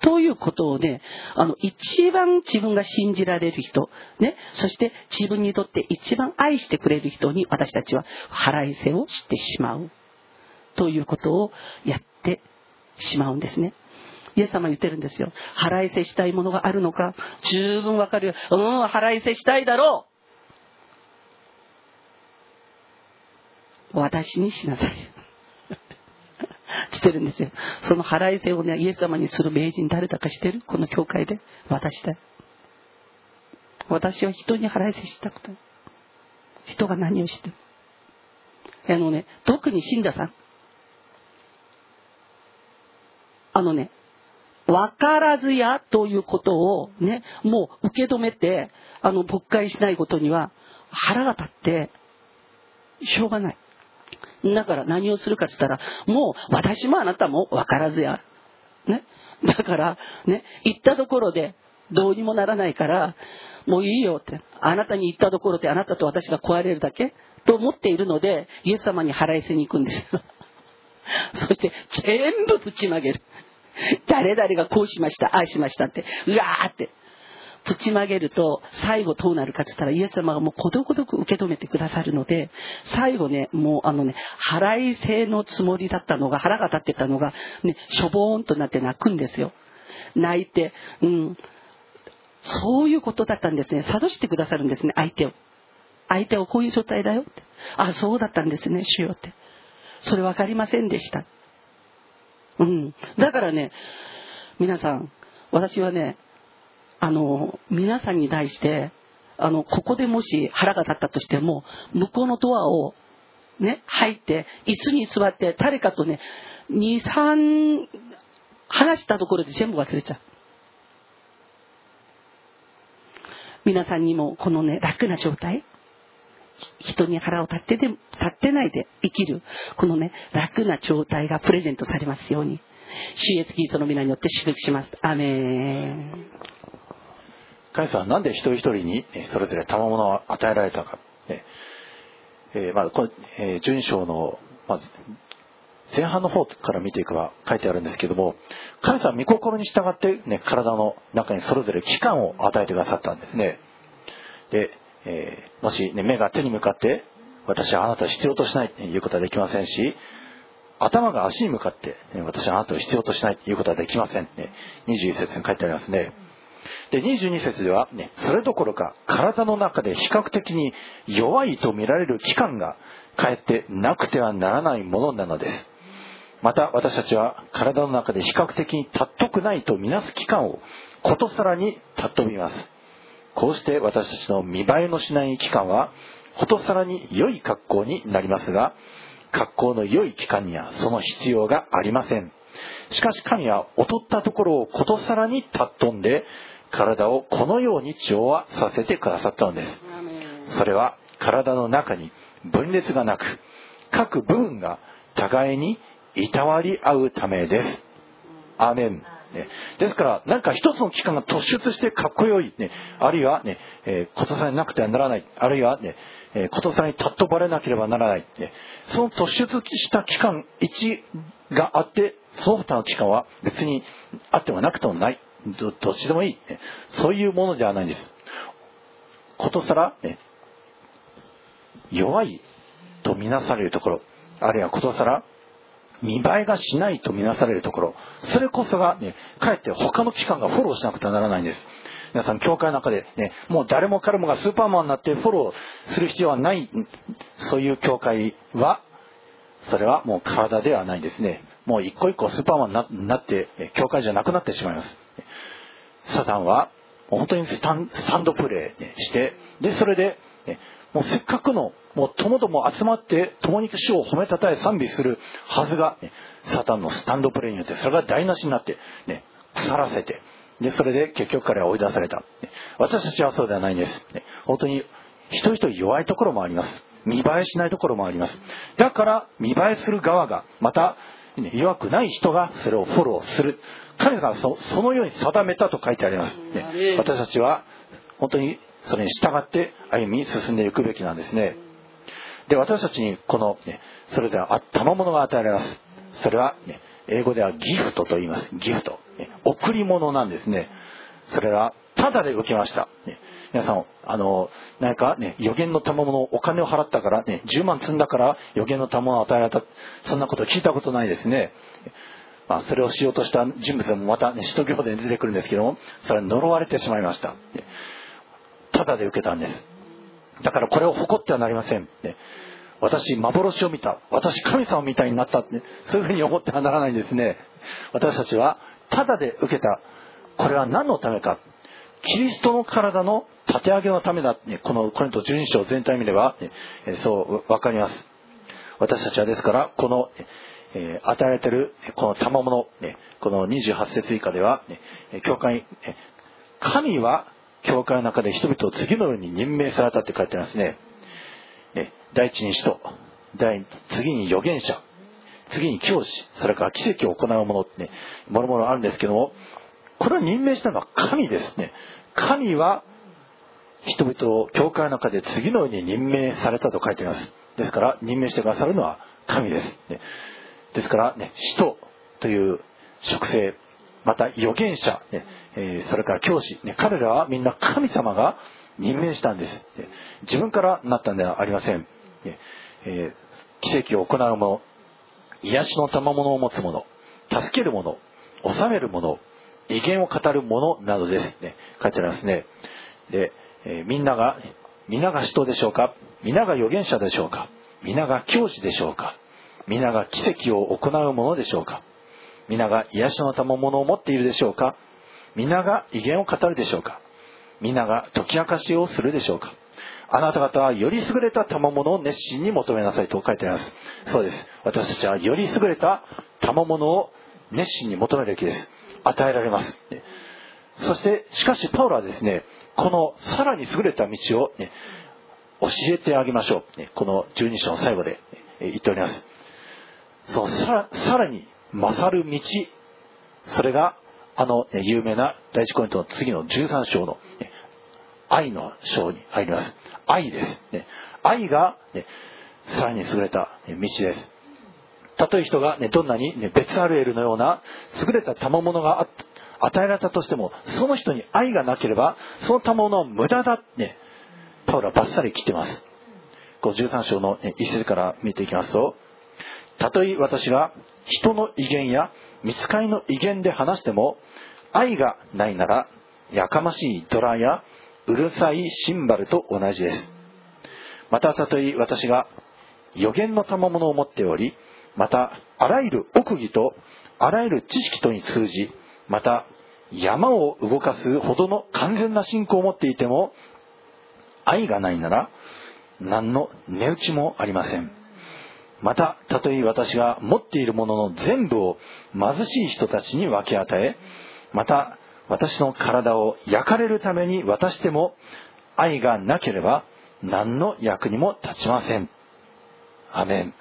[0.00, 1.00] ということをね、
[1.34, 3.88] あの、一番自分が信じられる人、
[4.18, 9.90] ね、そして自分にとって一番愛してくれる人に私たちは腹いせをしてしまう。
[10.76, 11.52] ということを
[11.84, 12.40] やって
[12.98, 13.72] しまうんですね。
[14.36, 15.32] イエス様言ってるんですよ。
[15.54, 17.14] 腹いせしたいものがあるのか、
[17.50, 18.34] 十分わかるよ。
[18.50, 20.06] うん、腹いせしたいだろ
[23.92, 23.98] う。
[23.98, 25.10] 私にしなさい。
[26.92, 27.50] してるんですよ。
[27.82, 30.62] その腹いせをね、イエス様にする名人誰だかしてる？
[30.66, 31.38] この教会で。
[31.68, 32.18] 私だよ。
[33.88, 35.56] 私は人に腹いせしたくない。
[36.66, 37.54] 人が何をしても。
[38.88, 40.32] あのね、特に死んださん。
[43.52, 43.90] あのね、
[44.66, 48.70] 分からずやということをね、もう受け止めて、
[49.02, 50.50] あの、勃会しないことには
[50.90, 51.90] 腹が立って、
[53.02, 53.56] しょうがない。
[54.44, 58.20] だから何をするかって言ったら、もう私もあなたも分からずや。
[58.86, 59.04] ね。
[59.44, 61.54] だから、ね、言ったところで
[61.92, 63.14] どうにもならないから、
[63.66, 64.40] もういいよって。
[64.60, 67.14] あなたに言ったところであなたと私が壊れるだけ？
[67.44, 70.06] と思っているので、イエス様に払いせに行くんです。
[71.34, 73.20] そして全部ぶちまげる。
[74.06, 76.90] 誰々がこうしました、ああしましたって、うわーって。
[77.64, 82.50] ぶちまげると、最後どうなるかって言ったら、イエス様がもうことごとく受け止めてくださるので、
[82.84, 84.14] 最後ね、もうあのね、
[84.50, 89.52] 払い制のつもりだったのが、腹が立ってたのが、ね、しょぼーんとなって泣くんですよ。
[90.14, 91.38] 泣いて、うん。
[92.42, 93.82] そういうことだったんですね。
[93.82, 95.32] 諭してくださるんですね、相手を。
[96.08, 97.42] 相手をこういう状態だよって。
[97.78, 99.32] あ、そうだったんですね、主よって。
[100.02, 101.24] それ分かりませんでした。
[102.58, 102.94] うん。
[103.18, 103.72] だからね、
[104.58, 105.10] 皆さん、
[105.50, 106.16] 私はね、
[107.00, 108.92] あの、皆さんに対して、
[109.36, 112.94] あの、ここでもし腹が立ったとしても、向こうのドアを
[113.60, 116.20] ね、入って、椅子に座って、誰かとね、
[116.70, 117.86] 2、3、
[118.68, 120.18] 話したところで全部忘れちゃう。
[123.64, 125.64] 皆さんにもこのね、楽な状態、
[126.78, 129.42] 人に腹を立ってで、立ってないで生きる、
[129.76, 132.60] このね、楽な状態がプレゼントされますように、
[133.16, 134.90] 主イエスキリストの皆によって祝福します。
[135.02, 135.38] アメ
[135.90, 136.26] ン。
[137.72, 140.98] 神様はなんで一人一人にそれぞれ賜物を与えられたか。
[142.56, 144.38] えー、まあ、この、えー、12章の、
[144.68, 144.88] まず、
[145.94, 148.36] 前半の方から見ていくば書いてあるんですけども、
[148.80, 153.58] 神様は御心に従って、ね、体の中にそれぞれ期間を与えてくださったんですね。
[154.50, 154.70] で、
[155.06, 157.04] えー、もし、ね、目が手に向かって、
[157.46, 159.94] 私はあなたを必要としないということはできませんし、
[160.78, 164.28] 頭が足に向かって、ね、私はあなたを必要としないということはできません。
[164.36, 164.52] ね、
[164.88, 166.12] 21節に書いてありますね。
[166.90, 170.72] で、22節では、ね、それどころか、体の中で比較的に
[171.06, 172.76] 弱いと見られる器官が、
[173.16, 175.70] かえってなくてはならないものなのです。
[176.42, 180.58] また私たちは体の中で比較的に尊くないとみなす器官を
[181.02, 182.73] ことさらに尊びます。
[183.34, 185.92] こうして私たちの見栄えのしない期間は、
[186.36, 188.74] ことさらに良い格好になりますが、
[189.32, 192.32] 格好の良い期間にはその必要がありません。
[192.90, 196.24] しかし神は劣ったところをことさらに尊んで、
[196.70, 199.82] 体をこのように調和させてくださったのです。
[200.58, 202.10] それは体の中に
[202.44, 203.24] 分裂がなく、
[203.90, 204.78] 各部分が
[205.14, 205.78] 互いに
[206.14, 207.82] いたわり合うためです。
[208.58, 209.02] アーメン。
[209.34, 212.70] ね、ですから、何か一つの機関が突出してかっこよい、ね、
[213.00, 215.96] あるいはね、えー、ことされなくてはならない、あるいはね、
[216.34, 218.52] えー、ことされに尊ばれなければならない、ね、
[218.86, 221.02] その突出した機関1
[221.54, 223.82] があって、その他の機関は別に
[224.30, 225.20] あってもなくてもない、
[225.58, 226.58] どどっちでもいい、ね、
[226.90, 228.10] そういうものではないんです。
[229.36, 230.18] ことさら、ね、
[231.90, 232.40] 弱い
[233.02, 234.00] とみなされるところ、
[234.40, 235.24] あるいはことさら
[236.02, 241.66] 見栄えがしないとみなされるところ、それこそがね、かえって他の機関がフォローしなくてはならないんです。
[242.12, 246.70] 皆さん、教会の中でね、もう誰も彼もがスーパーマンになってフォローする必要はない、
[247.50, 248.80] そういう教会は、
[249.70, 251.42] それはもう体ではないんですね。
[251.64, 254.96] もう一個一個スーパーマンになって、教会じゃなくなってしまいます。
[256.08, 256.70] サタンは、
[257.08, 257.88] 本当にスタン
[258.24, 260.18] ドプレーして、で、それで、
[260.92, 266.12] もうせっかくのもうともども集まって共に主を褒めたたえ賛美するはずが、ね、
[266.44, 268.76] サタンのスタンドプレイによってそれが台無しになって、
[269.06, 269.24] ね、
[269.54, 270.20] 腐らせて
[270.60, 272.24] でそれで結局彼は追い出された、ね、
[272.78, 274.84] 私たちはそうではないんです、ね、本当に
[275.30, 276.84] 一人一人弱いところもあります。
[277.06, 278.38] 見栄えしないところもあります。
[278.76, 280.96] だから見栄えする側がまた
[281.36, 283.58] ね、弱くない人がそれをフォローする。
[283.98, 287.64] 神様がそそのように定めたと書いてあります、ね、私たちは
[288.18, 291.56] 本当にそれに従って歩み進んでいくべきなんですね
[292.48, 295.80] で私たちにこの、ね、それでは賜物が与えられます。
[296.22, 298.50] それは、ね、英語ではギフトと言います。
[298.56, 300.68] ギフト、ね、贈り物なんですね。
[301.28, 303.18] それはただで受けました、ね、
[303.52, 309.62] 皆さんあの何かね予言の賜物お金を払ったからね10万積んだから予言の賜物を与えられた。
[310.06, 311.52] そんなこと聞いたことないですね。
[312.46, 317.34] まあ、それをしようとした人物もまた、ね、使徒行で出てくるんですけどもそれは呪われてしまいました。
[318.72, 319.73] ただで受けたんです。
[320.42, 322.16] だからこれを誇ってはなりません、ね、
[322.80, 323.98] 私幻を見た。
[324.10, 327.38] 私神様みたいになった、ね、そういうふうに思ってはならないんですね。
[327.92, 328.58] 私たちは
[328.90, 329.80] ただで受けた。
[330.36, 331.38] これは何のためか。
[332.02, 336.36] キリストの体の立て上げのためだ、ね、このコリント12章全体見れば、
[337.02, 338.04] そう分かります。
[338.78, 340.10] 私たちはですからこの、
[340.74, 344.80] え、与えられてるこの賜物、ね、この28節以下では、ね、
[345.22, 345.64] 教会、
[346.60, 347.26] 神は
[347.64, 350.78] 教会の中で人々を次のように任命されたって書いてますね。
[352.14, 352.78] 第一に使徒
[353.36, 354.80] 第次に預言者
[355.50, 357.90] 次に教師それから奇跡を行うものってね
[358.30, 359.32] もろもろあるんですけども
[359.98, 361.72] これを任命したのは神ですね。
[362.14, 362.84] 神は
[363.86, 367.32] 人々を教会の中で次のように任命されたと書いています。
[367.56, 370.00] ですから任命してくださるのは神です、ね、
[370.74, 371.78] ですからね使徒
[372.20, 372.60] という
[373.02, 373.54] 職性
[374.04, 375.00] また預言者、
[375.56, 378.36] え、それから教師、ね、彼らはみんな神様が
[378.78, 379.66] 任命したんです、
[380.22, 381.86] 自分からなったんではありません、
[382.84, 383.12] え、
[383.62, 384.60] 奇跡を行う者
[385.42, 386.84] 癒しの賜物を持つ者
[387.30, 387.98] 助ける者
[388.44, 389.18] 治める者
[389.68, 391.40] 威厳を語る者などです。
[391.40, 392.44] ね書いてありますね。
[393.10, 393.32] で、
[393.64, 394.38] え、みんなが
[394.88, 395.94] 皆が使徒でしょうか？
[396.22, 397.48] 皆が預言者でしょうか？
[397.82, 399.16] 皆が教師でしょうか？
[399.66, 401.82] 皆が奇跡を行うものでしょうか？
[402.48, 404.76] 皆が癒しの賜物を持っているでしょうか？
[405.34, 407.00] 皆が威厳を語るでしょうか？
[407.60, 409.54] 皆が解き明かしをするでしょうか？
[410.10, 413.72] あなた方はより優れた賜物を熱心に求めなさいと書いてあります。
[414.12, 414.46] そうです。
[414.64, 416.04] 私たちはより優れた
[416.40, 417.10] 賜物を
[417.50, 418.70] 熱心に求めるべきです。
[419.02, 419.78] 与えられます。
[420.76, 422.44] そしてしかしパウロはですね
[422.76, 424.70] このさらに優れた道を、ね、
[425.60, 426.64] 教えてあげましょう、
[426.94, 428.20] この12章の最後で
[428.60, 429.24] 言っております。
[430.28, 432.40] そのさらに勝る道。
[433.46, 433.96] それが
[434.36, 437.18] あの有名な第一コイントの次の13章の
[438.28, 439.76] 愛の章に入ります。
[440.06, 440.58] 愛です、
[441.22, 441.76] 愛が、
[442.66, 444.28] さらに優れた道です。
[445.16, 447.62] たとえ人が、どんなに、ね、別アルエルのような
[448.04, 449.06] 優れた賜物が
[449.60, 453.96] 与えられたとしてもその人に愛がなければその賜物は無駄だね
[454.66, 455.84] パウロはバッサリ切ってます。
[456.62, 458.96] 13章の一節から見ていきますと
[459.78, 460.72] たとえ私が
[461.06, 462.10] 人の威厳や
[462.42, 464.16] 見つかりの威厳で話しても
[464.72, 465.88] 愛がないなら
[466.32, 467.62] やかましいドラや
[468.06, 470.10] うるさいシンバルと同じです。
[471.10, 472.26] またたとえ私が
[472.94, 474.54] 予言の賜物を持っており
[474.96, 476.74] またあらゆる奥義と
[477.18, 478.70] あらゆる知識とに通じ
[479.08, 479.46] また
[479.92, 483.32] 山を動かすほどの完全な信仰を持っていても
[484.44, 485.30] 愛がないなら
[486.00, 488.03] 何の値打ちもありません。
[488.84, 491.78] またたとえ私が持っているものの全部を
[492.12, 493.96] 貧しい人たちに分け与え
[494.52, 498.14] また私の体を焼かれるために渡しても
[498.76, 499.84] 愛がなければ
[500.22, 502.10] 何の役にも立ちません。
[503.10, 503.54] アメン。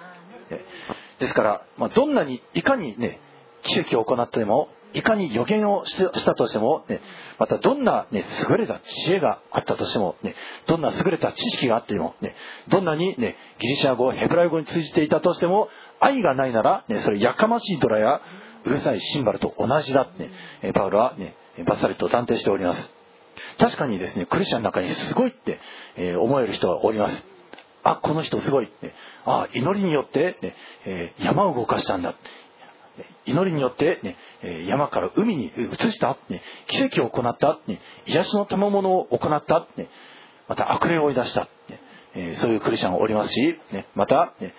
[1.19, 3.21] ですから、まあ、どんなにいかにね
[3.63, 7.01] 奇跡を行ってもいかに予言をしたとしても、ね、
[7.39, 10.35] またどんな、ね、優れた知恵があったとしても、ね、
[10.67, 12.35] どんな優れた知識があっても、ね、
[12.69, 15.69] どんなに、ね、ギリシャ語ヘブライ語に通じていたとしても
[15.99, 18.21] 愛がないなら、ね、それやかましいドラや
[18.65, 20.29] うるさいシンバルと同じだって、
[20.63, 21.35] ね、パウロは、ね、
[21.65, 22.89] バッサリと断定しております。
[23.57, 25.59] 確かにですねクリスチャンの中にすごいって、
[25.97, 27.25] え思える人がおります。
[27.83, 28.93] あこの人すごい、ね、
[29.25, 32.15] あ祈りによって、ねえ山を動かしたんだ。
[33.25, 34.17] 祈りによって、ね、
[34.67, 39.89] 山から海に移した、ね、奇跡を行った、ね、癒しの賜物を行った、ね、
[40.47, 44.53] また悪霊を追い出した、ねそういうクリスチャンがおりますし、ね、また、ね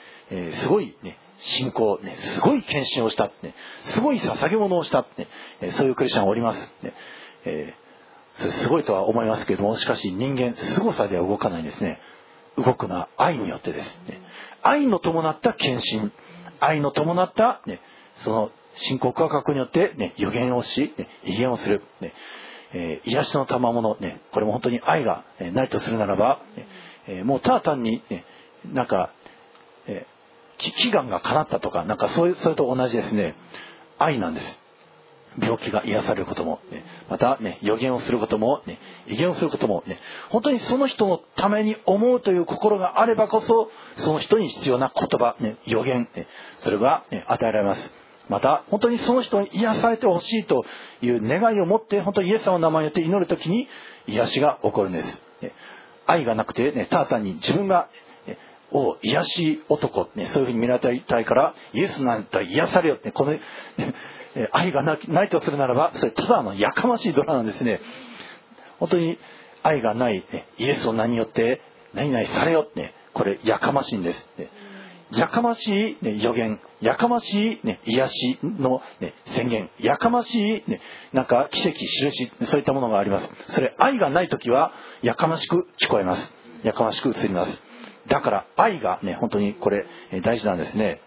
[0.62, 3.55] すごい、ね、信仰、ね、すごい献身をした、ね、
[3.93, 5.28] すごい捧げ物をした、ね、
[5.76, 6.61] そういうクリスチャンがおります。
[6.82, 6.95] ね
[7.45, 12.01] えー、すごいとは思いますけれどもしかし人間凄さでは動かないんですね
[12.57, 14.20] 動くのは愛によってです、ね、
[14.62, 16.11] 愛の伴った献身
[16.61, 17.80] 愛の伴った、ね、
[18.18, 22.12] その信仰告白によって、ね、予言をし、ね、威厳をする、ね
[22.72, 26.66] えー、癒しの賜物、ね、これも本当に愛が、ないとするならば、ね
[27.06, 28.24] えー、もうただ単に、ね、
[28.72, 29.12] なんか、
[29.86, 33.34] えー、祈願が叶ったとかなんかそういうそれと同じですね
[33.98, 34.60] 愛なんです
[35.38, 39.98] 病気が癒されることも、ね、またね、予言をすることも、ね、威厳をすることも、ね、
[40.30, 48.03] 本当にその人のために思うという心があればこそ、その人に必要な言葉、ね、予言、ね、それが、ね、与えられます。
[48.29, 50.64] また、本当にその人に癒されてほしいと
[51.03, 53.68] いう願いを持って、本当にイエス様の名前によって祈るときに
[54.07, 55.22] 癒しが起こるんです。
[56.07, 57.89] 愛がなくて、ね、ただ単に自分が、
[58.72, 63.39] を癒し男、ね、そういうふうに見られたいから、イエスなんて癒されよって、この、
[64.53, 67.81] 愛がないとするならば、それただのやかましいドラなんですね。
[68.81, 69.18] 本当に
[69.62, 71.62] 愛がない、ね、イエスを何によって
[71.95, 74.29] 何々されよって、ね、これやかましいんです。
[74.37, 74.49] ね、
[75.12, 80.82] やかましい、ね、予言、やかましい、ね、癒しの、ね、宣言、やかましい、ね、
[81.14, 83.30] なんか奇跡、印、そういったものがあります。
[83.55, 86.32] それ愛がない時はやかましく聞こえます。
[86.62, 87.62] やかましく映ります。
[88.07, 89.87] だから愛がね、本当にこれ
[90.22, 91.01] 大事なんですね。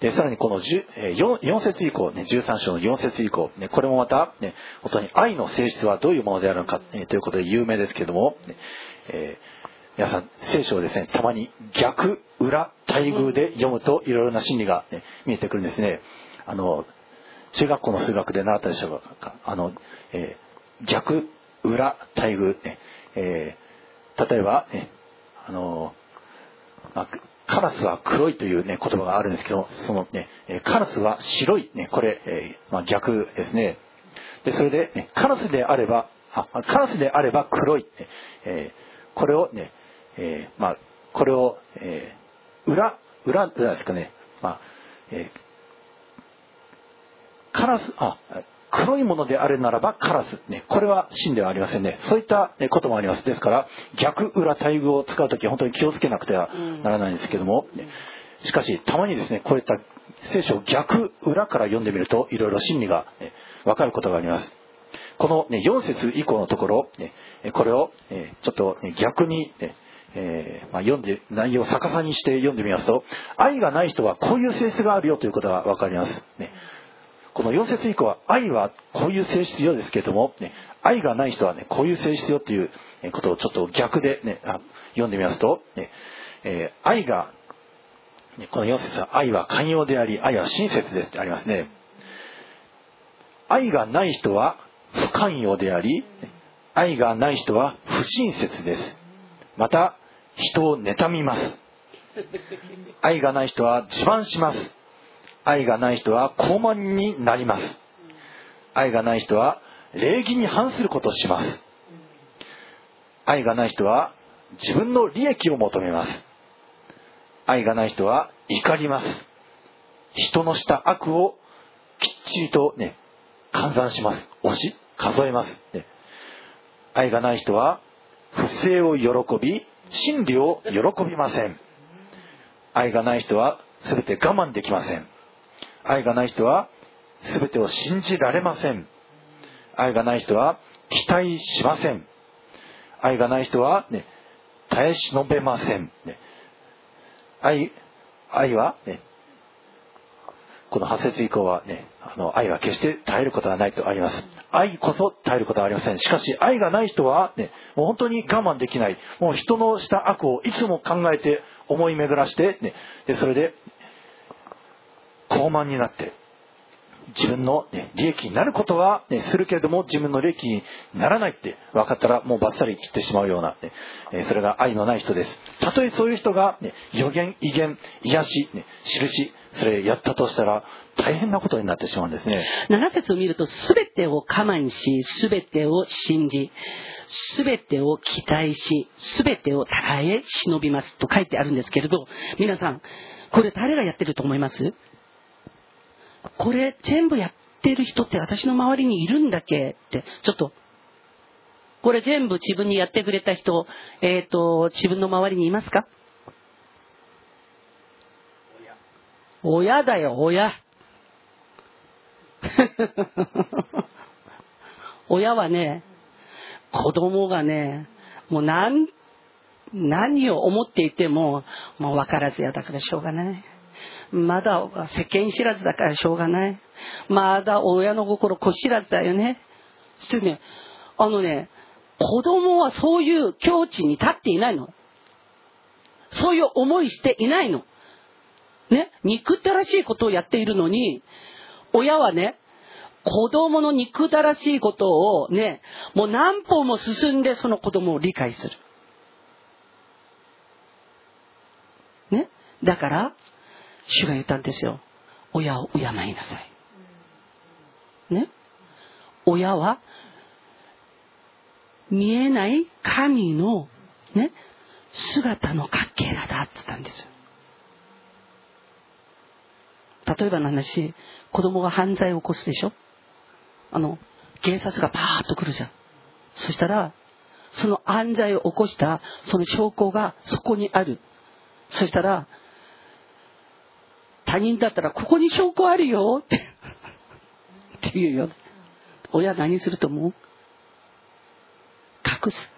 [0.00, 8.36] で、さらにこの 4, 4節以降、ね、13章の4節以降、ね、これもまた、ね、本当に愛の性質はどういうものであるのか、えということで有名ですけども、
[9.08, 9.51] えー、
[9.98, 16.00] 皆さん、聖書をですね、たまに逆、裏、対偶で読むといろいろな真理が、ね、見えてくるんですね。
[16.46, 16.86] あの、
[17.52, 19.34] 中学校の数学で習ったでしょうか。
[19.44, 19.72] あの、
[20.14, 21.28] えー、逆、
[21.62, 22.78] 裏、対偶、ね、
[23.16, 24.90] えー、例えば、ね、
[25.46, 25.92] あの、
[26.94, 27.08] まあ
[27.46, 30.26] カラスは黒いというね、言葉があるんですけど、そのね、
[30.64, 33.76] カラスは白い、ね、これ、えー、まあ、逆ですね。
[34.46, 37.84] で、それで、ね、カラスであれば、あ、カラスであれば黒い、
[38.46, 39.70] えー、これをね、
[40.16, 40.78] えー、まあ、
[41.12, 44.60] これを、えー、裏、裏、裏ですかね、まあ、
[45.10, 48.18] えー、カラス、あ、
[48.70, 50.40] 黒いものであるならばカラス。
[50.48, 51.98] ね、これは真ではありませんね。
[52.08, 53.24] そういったこともあります。
[53.24, 56.48] ですから、逆裏対偶を使うときは本当に気をつけなくては
[56.82, 57.66] ならないんですけども、
[58.44, 59.78] しかし、たまにですね、こういった
[60.32, 63.06] 聖書を逆裏から読んでみると、いろいろ真理が
[63.66, 64.52] わかることがあります。
[65.18, 67.12] この、ね、4節以降のところ、ね、
[67.52, 69.76] これを、ね、ちょっと、ね、逆に、ね、
[70.14, 73.04] えー、まあ、読んで、内容を逆さにして読んでみますと、
[73.36, 76.24] 愛がない人はこういう性質があるよということがわかります。
[76.38, 76.52] ね
[77.34, 80.52] この4節以降は愛はこういう性質よですけれども、ね、
[80.82, 82.70] 愛がない人はね、こういう性質よっていう
[83.10, 84.40] ことをちょっと逆でね、
[84.90, 85.90] 読んでみますと、ね
[86.44, 87.32] えー、愛が、
[88.50, 91.70] この4節は愛は寛容であり、愛は親切ですってありますね。
[93.48, 94.56] 愛がない人は
[94.92, 96.04] 不寛容であり、
[96.74, 98.96] 愛がない人は不親切です。
[99.56, 99.96] また、
[100.36, 101.58] 人を妬みます。
[103.00, 104.58] 愛がない人は自慢します。
[105.44, 107.78] 愛がない人は高慢になります。
[108.74, 109.60] 愛がない人は
[109.94, 111.62] 礼儀に反することをします。
[113.24, 114.14] 愛がない人は
[114.60, 116.24] 自分の利益を求めます。
[117.46, 119.06] 愛がない人は怒ります。
[120.14, 121.36] 人のした悪を
[121.98, 122.96] きっちりとね、
[123.52, 124.28] 換算します。
[124.42, 125.60] 押し、数えます。
[125.72, 125.86] ね、
[126.94, 127.80] 愛がない人は
[128.32, 129.08] 不正を喜
[129.40, 131.58] び、真理を喜びません。
[132.74, 135.06] 愛がない人は全て我慢できません。
[135.84, 136.68] 愛がない人は
[137.24, 138.86] 全てを信じられません
[139.76, 140.58] 愛がない人は
[140.90, 142.06] 期待しません
[143.00, 144.04] 愛がない人は、ね、
[144.68, 146.18] 耐え忍べません、ね、
[147.40, 147.72] 愛
[148.30, 149.00] 愛は、ね、
[150.70, 154.41] この8節以降はね、あの愛は決して耐えることはないとあります。
[154.52, 155.98] 愛こそ耐えることはありません。
[155.98, 158.98] しかし愛がない人はね、もう本当に我慢できない。
[159.20, 162.74] もう人のした悪をいつも考えて思い巡らして、ね、
[163.06, 163.54] でそれで
[165.28, 166.12] 傲慢になって
[167.16, 170.62] 自分の、ね、利益になることは、ね、するけれども自分の利益に
[170.94, 173.72] ならないって分かったらもうバッサリ切ってしまうような、ね
[174.12, 175.38] えそれが愛のない人です。
[175.60, 180.64] たとえそういう人が、ね、予言、威厳、癒し、ね、印、それやったとしたら
[180.96, 182.44] 大変なことになってしまうんですね。
[182.70, 186.50] 7節を見ると全てを我慢し、全てを信じ、
[187.36, 188.88] 全てを期待し、
[189.24, 192.06] 全てを耐え忍びますと書いてあるんですけれど、
[192.38, 192.80] 皆さん、
[193.30, 194.72] これ誰がやってると思います？
[196.38, 197.32] これ全部やっ
[197.62, 200.52] てる人って私の周りにいるんだっけって、ちょっと、
[201.82, 203.66] これ全部自分にやってくれた人、
[204.00, 205.86] えっ、ー、と、自分の周りにいますか？
[209.42, 210.52] 親だよ、親。
[215.08, 215.82] 親はね、
[216.70, 217.88] 子供がね、
[218.28, 218.88] もう何、
[219.72, 221.44] 何を思っていても、
[221.78, 223.44] もう分からずやだからしょうがない。
[224.10, 226.60] まだ世間知らずだからしょうがない。
[227.08, 229.40] まだ親の心こ知らずだよね。
[229.98, 230.40] そしてね、
[230.98, 231.48] あのね、
[231.98, 234.72] 子供はそういう境地に立っていないの。
[236.10, 237.64] そういう思いしていないの。
[238.72, 241.02] ね、憎たらしいことをやっているのに、
[241.74, 242.38] 親はね、
[243.04, 245.60] 子供の憎たらしいことをね、
[245.94, 248.56] もう何歩も進んでその子供を理解する。
[252.10, 252.28] ね。
[252.64, 253.14] だから、
[253.88, 254.80] 主が言ったんですよ。
[255.34, 256.36] 親を敬いなさ
[258.10, 258.14] い。
[258.14, 258.30] ね。
[259.26, 259.80] 親は、
[261.90, 263.68] 見えない神の、
[264.14, 264.32] ね、
[264.92, 267.11] 姿のかけらだって言ったんですよ。
[270.18, 270.94] 例えばの話、
[271.32, 272.72] 子供が犯罪を起こすでしょ？
[273.70, 273.98] あの、
[274.42, 275.70] 警察がパーッと来るじゃん。
[276.34, 276.92] そしたら、
[277.52, 280.98] その犯罪を起こしたその証拠がそこにある。
[281.70, 282.26] そしたら、
[284.24, 288.30] 他人だったらここに証拠あるよ ってって言うよ。
[289.12, 290.14] 親何すると思う？
[292.04, 292.52] 隠す。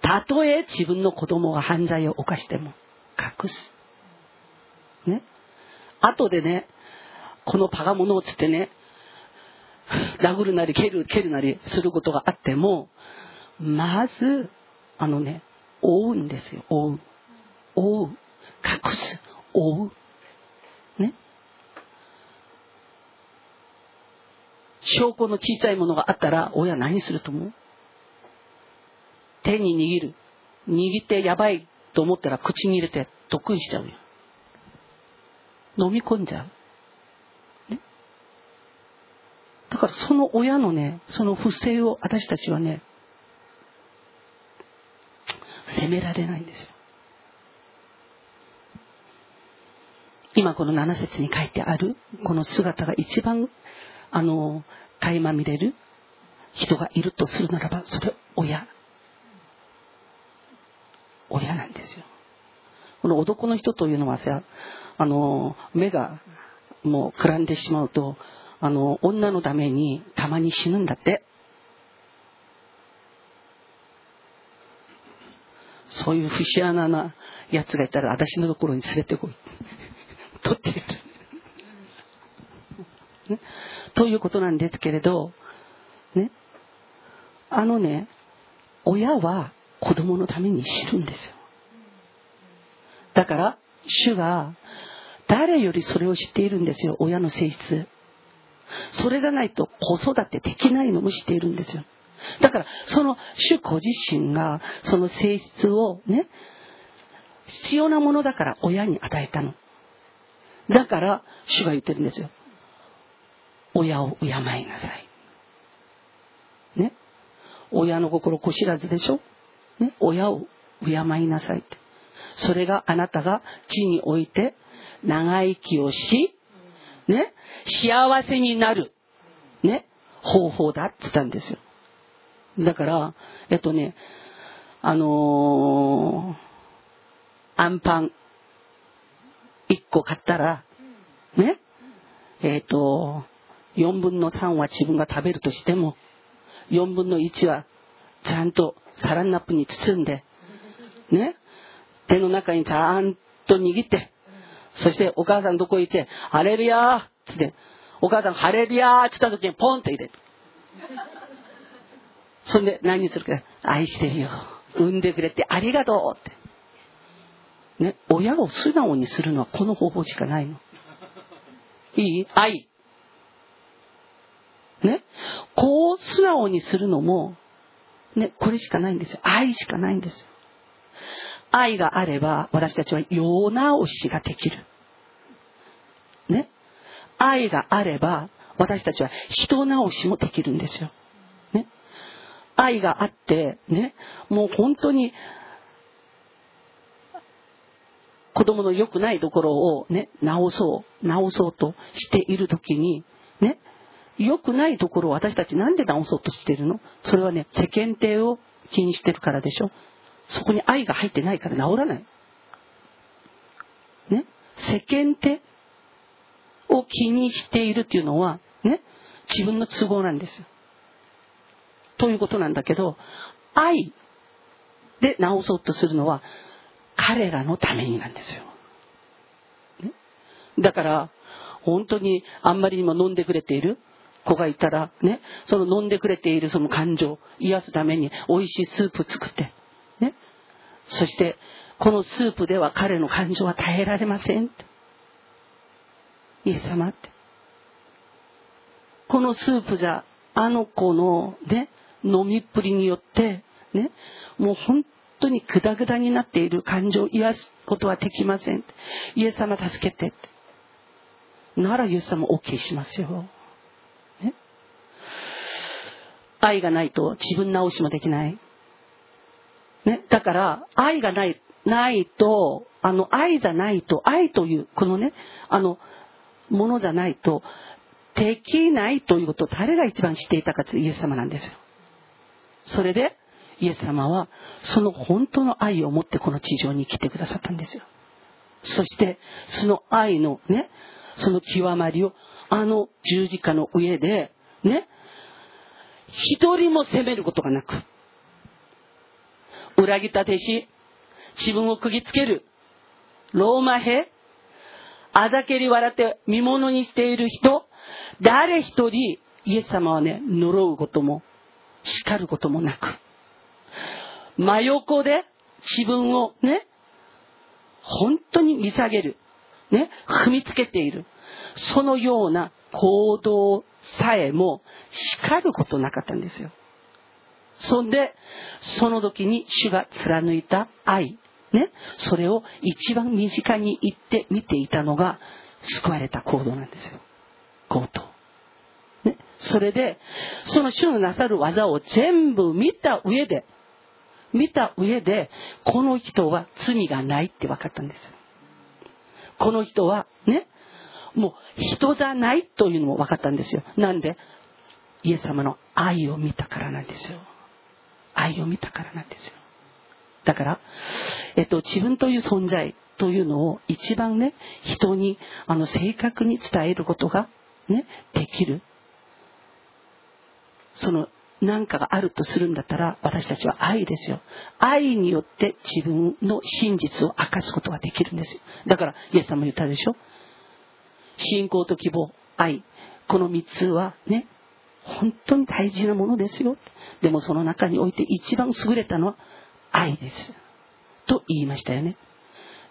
[0.00, 2.72] たとえ自分の子供が犯罪を犯しても
[3.18, 3.72] 隠す。
[5.06, 5.22] ね？
[6.02, 6.68] 後でね、
[7.44, 8.68] このパガモノをつってね、
[10.20, 12.88] 殴るなり蹴る、蹴るなりすることがあっても、
[13.58, 14.50] まず、
[14.98, 15.42] あのね、
[15.80, 16.64] 覆うんですよ。
[16.68, 17.00] 覆う。
[17.74, 18.08] 覆う。
[18.64, 19.20] 隠す。
[19.52, 19.92] 覆う。
[21.02, 21.14] ね。
[24.80, 27.52] 証拠の小さいものがあったら、親何すると思う？
[29.42, 30.14] 手に握る。
[30.68, 33.92] 握ってやばいと思ったら口に入れて得意しちゃうよ。
[35.76, 36.46] 飲み込んじゃ
[37.70, 37.72] う。
[37.72, 37.80] ね。
[39.70, 42.82] だからその親のね、その不正を私たちはね、
[45.68, 46.68] 責められないんですよ。
[50.34, 53.50] 今この7節に書いてあるこの姿が一番
[54.10, 54.64] あの
[54.98, 55.74] 垣間見れる
[56.54, 58.66] 人がいるとするならばそれ親
[61.28, 62.04] 親なんですよ
[63.02, 64.42] この男の人というのはさ
[64.98, 66.20] あの目が
[66.82, 68.16] もうくらんでしまうと
[68.60, 71.24] あの女のためにたまに死ぬんだって。
[75.94, 77.14] そういう節穴な
[77.50, 79.30] やつがいたら私のところに連れてこい。
[80.42, 80.74] 取ってや
[83.28, 83.40] る、ね、
[83.94, 85.32] ということなんですけれど
[86.14, 86.30] ね。
[87.50, 88.08] あのね
[88.84, 91.34] 親は子供のために死ぬんですよ。
[93.14, 94.54] だから主が
[95.32, 97.86] 誰よりそれを知っているんですよ親の性質。
[98.90, 101.84] それがないと子育てできないのも知っているんですよ。
[102.42, 106.28] だからその主子自身がその性質をね
[107.46, 109.54] 必要なものだから親に与えたの。
[110.68, 112.28] だから主が言ってるんですよ。
[113.72, 115.08] 親を敬いなさい。
[116.76, 116.92] ね。
[117.70, 119.18] 親の心子知らずでしょ、
[119.80, 120.46] ね、親を
[120.84, 121.81] 敬いなさいって。
[122.36, 124.54] それがあなたが地において
[125.04, 126.34] 長生きをし、
[127.08, 127.32] ね、
[127.66, 128.92] 幸せになる、
[129.62, 129.86] ね、
[130.22, 131.58] 方法だって言ったんですよ。
[132.58, 133.14] だから、
[133.50, 133.94] えっとね、
[134.82, 138.12] あのー、アンパン
[139.68, 140.64] 1個買ったら、
[141.36, 141.58] ね、
[142.42, 143.24] えっ、と、
[143.76, 145.96] 4分の3は自分が食べるとしても、
[146.70, 147.64] 4分の1は
[148.24, 150.24] ちゃんとサランラップに包んで、
[151.10, 151.36] ね、
[152.08, 154.12] 手の中にちゃんと握って、
[154.74, 157.54] そしてお母さんどこ行って、ハレルヤーつって、
[158.00, 160.12] お母さんハレルヤーって言った時にポンと入れる。
[162.46, 164.30] そんで何にするか、愛してるよ。
[164.74, 166.22] 産んでくれてありがとうっ
[167.78, 167.84] て。
[167.84, 170.58] ね、親を素直にするのはこの方法しかないの。
[171.96, 172.26] いい？
[172.34, 172.68] 愛。
[174.82, 175.04] ね？
[175.54, 177.36] こう素直にするのも、
[178.16, 179.20] ね、これしかないんですよ。
[179.22, 180.26] 愛しかないんですよ。
[181.52, 184.58] 愛があれば私たちは世直しができる。
[186.28, 186.48] ね？
[187.18, 190.90] 愛があれば私たちは人直しもできるんですよ。
[191.52, 191.68] ね？
[192.56, 193.94] 愛があって、ね？
[194.28, 195.12] もう本当に
[198.34, 203.04] 子供の良くないところをね、直そう、直そうとしている時に、
[203.40, 203.58] ね、
[204.16, 206.80] 良くないところを私たちなんで直そうとしてるの？
[207.02, 208.38] それはね、世間体を
[208.70, 209.70] 気にしてるからでしょ。
[210.28, 212.04] そこに愛が入ってないから治らない。
[214.10, 214.24] ね？
[214.56, 215.42] 世間体
[216.68, 218.80] を気にしているっていうのは、ね、
[219.30, 220.46] 自分の都合なんですよ。
[221.98, 222.96] ということなんだけど、
[223.54, 223.92] 愛
[225.00, 226.22] で直そうとするのは、
[226.96, 228.42] 彼らのためになんですよ。
[229.80, 229.92] ね、
[230.58, 231.10] だから、
[231.62, 233.78] 本当にあんまりにも飲んでくれている？
[234.24, 239.52] 子がいたら、ね、その飲んでくれているその感情を癒すために美味しいスープ作って、
[240.00, 240.14] ね、
[240.86, 241.36] そして
[241.78, 244.50] このスープでは彼の感情は耐えられません。
[246.44, 247.10] イエス様って。
[249.08, 251.68] このスープじゃあの子のね
[252.02, 253.90] 飲みっぷりによってね
[254.38, 254.84] もう本
[255.20, 258.64] 当にグダグダになっている感情を癒すことはできません。
[259.14, 260.32] イエス様助けてって。
[261.60, 263.26] ならイエス様 OK しますよ、
[264.22, 264.32] ね、
[266.40, 268.38] 愛がないと自分直しもできない。
[269.84, 275.12] ね、だから、愛がない、ないと、あの、愛じゃないと、愛という、このね、
[275.48, 275.78] あの、
[276.50, 277.42] ものじゃないと、
[278.14, 281.52] できないということを誰が一番知っていたかというイエス様なんですよ。
[282.66, 283.16] それで、
[283.58, 284.28] イエス様は、
[284.62, 287.82] その本当の愛を持ってこの地上に来てくださったんですよ。
[288.62, 289.18] そして、
[289.48, 290.70] その愛のね、
[291.16, 292.12] その極まりを、
[292.48, 294.88] あの十字架の上で、ね、
[296.08, 297.82] 一人も責めることがなく、
[299.76, 300.68] 裏切った弟子、
[301.38, 302.44] 自分を釘つける、
[303.32, 304.10] ローマ兵、
[305.12, 307.66] あざけり笑って見物にしている人、
[308.20, 311.22] 誰一人、イエス様はね、呪うことも、
[311.82, 312.98] 叱ることもなく、
[314.36, 315.24] 真横で
[315.76, 316.66] 自分をね、
[317.82, 319.16] 本当に見下げる、
[319.70, 321.04] ね、踏みつけている、
[321.56, 323.64] そのような行動
[323.98, 326.50] さえも叱ることなかったんですよ。
[327.62, 328.14] そんで、
[328.60, 331.18] その時に主が貫いた愛、
[331.52, 335.18] ね、それを一番身近に言って見ていたのが
[335.62, 336.98] 救われた行動なんですよ。
[337.68, 338.02] 強盗。
[339.04, 339.98] ね、それで、
[340.44, 343.44] その主のなさる技を全部見た上で、
[344.32, 345.30] 見た上で、
[345.64, 348.12] この人は罪がないって分かったんです。
[349.38, 350.48] この人は、ね、
[351.14, 353.62] もう人じゃないというのも分かったんですよ。
[353.76, 354.16] なんで
[355.02, 357.18] イエス様の愛を見たからなんですよ。
[358.22, 359.34] 愛を見たからなんですよ。
[360.24, 360.60] だから、
[361.36, 367.28] えっと、自分という存在というのを一番ね、人に、あの、正確に伝えることが、
[367.68, 368.62] ね、できる。
[370.74, 371.08] その、
[371.40, 374.20] 何かがあるとするんだったら、私たちは愛ですよ。
[374.60, 378.40] 愛によって自分の真実を明かすことができるんですよ。
[378.68, 379.96] だから、イエス様も言ったでしょ
[381.16, 382.62] 信仰と希望、愛。
[383.08, 384.28] この三つはね、
[384.84, 386.56] 本当に大事なものですよ。
[387.02, 389.16] でもその中において一番優れたのは
[389.70, 390.34] 愛です。
[391.06, 391.96] と言いましたよね。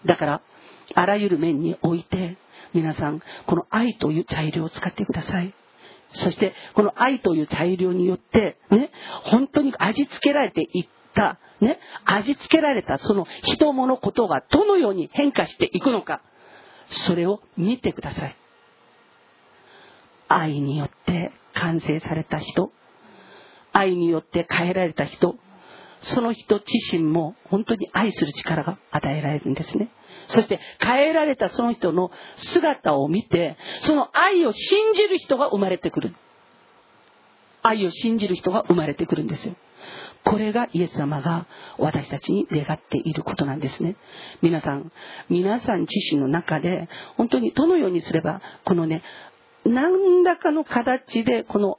[0.04, 0.42] だから、
[0.94, 2.36] あらゆる面において、
[2.74, 5.54] 皆さん、この愛という材料を使ってください。
[6.12, 8.90] そして、この愛という材料によって、ね、
[9.24, 16.22] 本当に味付けられていった、ね、味付けられたその人物ことがどのように変化していくのか、
[16.90, 18.36] それを見てください。
[20.36, 22.72] 愛によって完成された人、
[23.72, 25.36] 愛によって変えられた人、
[26.00, 29.88] その人自身も本当に愛する力が与えられるんですね。
[30.28, 36.14] そして変えられたその人の姿を見て、その愛を信じる人が生まれてくる。
[37.62, 39.54] 愛を信じる人が生まれてくるんですよ。
[40.24, 41.46] これがイエス様が
[41.78, 43.96] 私たちに願っていることなんですね。
[44.40, 44.92] 皆さん、
[45.28, 49.02] 皆さん自身の中で本当にどのようにすればこのね、
[49.64, 51.78] 何らかの形でこの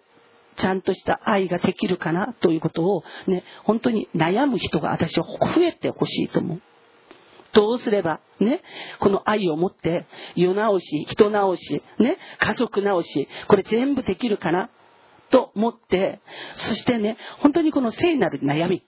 [0.58, 6.62] ちゃんとした愛ができるかなということをね、本当に悩む人が私は増えてほしいと思う。
[7.54, 8.62] どうすれば、ね、
[9.00, 10.06] この愛を持って、
[10.36, 14.70] 世直し、人直し、ね、家族直し、これ全部できるかな
[15.30, 16.20] と思って、
[16.56, 18.84] そしてね、本当にこの聖なる悩み、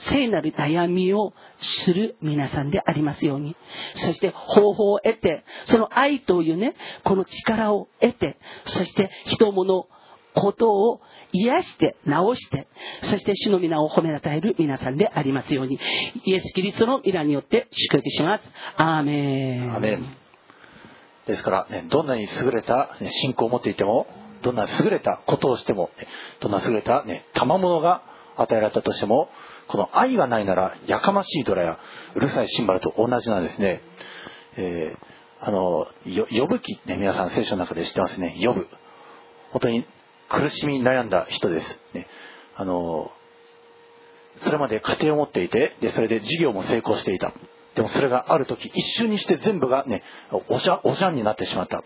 [0.00, 3.56] 聖なる悩みをする皆さんでありますように。
[3.94, 6.74] そして方法を得て、その愛というね、
[7.04, 9.86] この力を得て、そして人物、
[10.34, 11.00] ことを
[11.32, 12.66] 癒して、治して、
[13.02, 15.78] そして主の皆を褒めたえる皆さんでありますように、
[16.24, 18.44] イエス・キリストの皆によって祝福します。
[18.76, 19.74] アーメン。
[19.74, 20.16] アメン
[21.26, 24.06] ですから、ね、どんなに優れた信仰を持っていても、
[24.42, 25.90] どんな優れたことをしても、
[26.40, 28.02] どんな優れた、ね、賜物が
[28.36, 29.28] 与えられたとしても、
[29.72, 31.78] この愛がないならやかましいドラや
[32.14, 33.80] うるさいシンバルと同じなんですね。
[34.58, 38.38] えー、あの、呼ぶ記ね、皆さん聖書の中で知ってますね。
[38.44, 38.68] 呼ぶ。
[39.52, 39.86] 本当に
[40.28, 41.80] 苦しみに悩んだ人です。
[41.94, 42.06] ね、
[42.54, 43.12] あの、
[44.42, 47.32] それまで家庭を持っていて、で、それで事業も成功していた。
[47.74, 50.02] でもそれがある時、一瞬にして全部がね、
[50.50, 51.82] おしゃ、おしゃんになってしまった。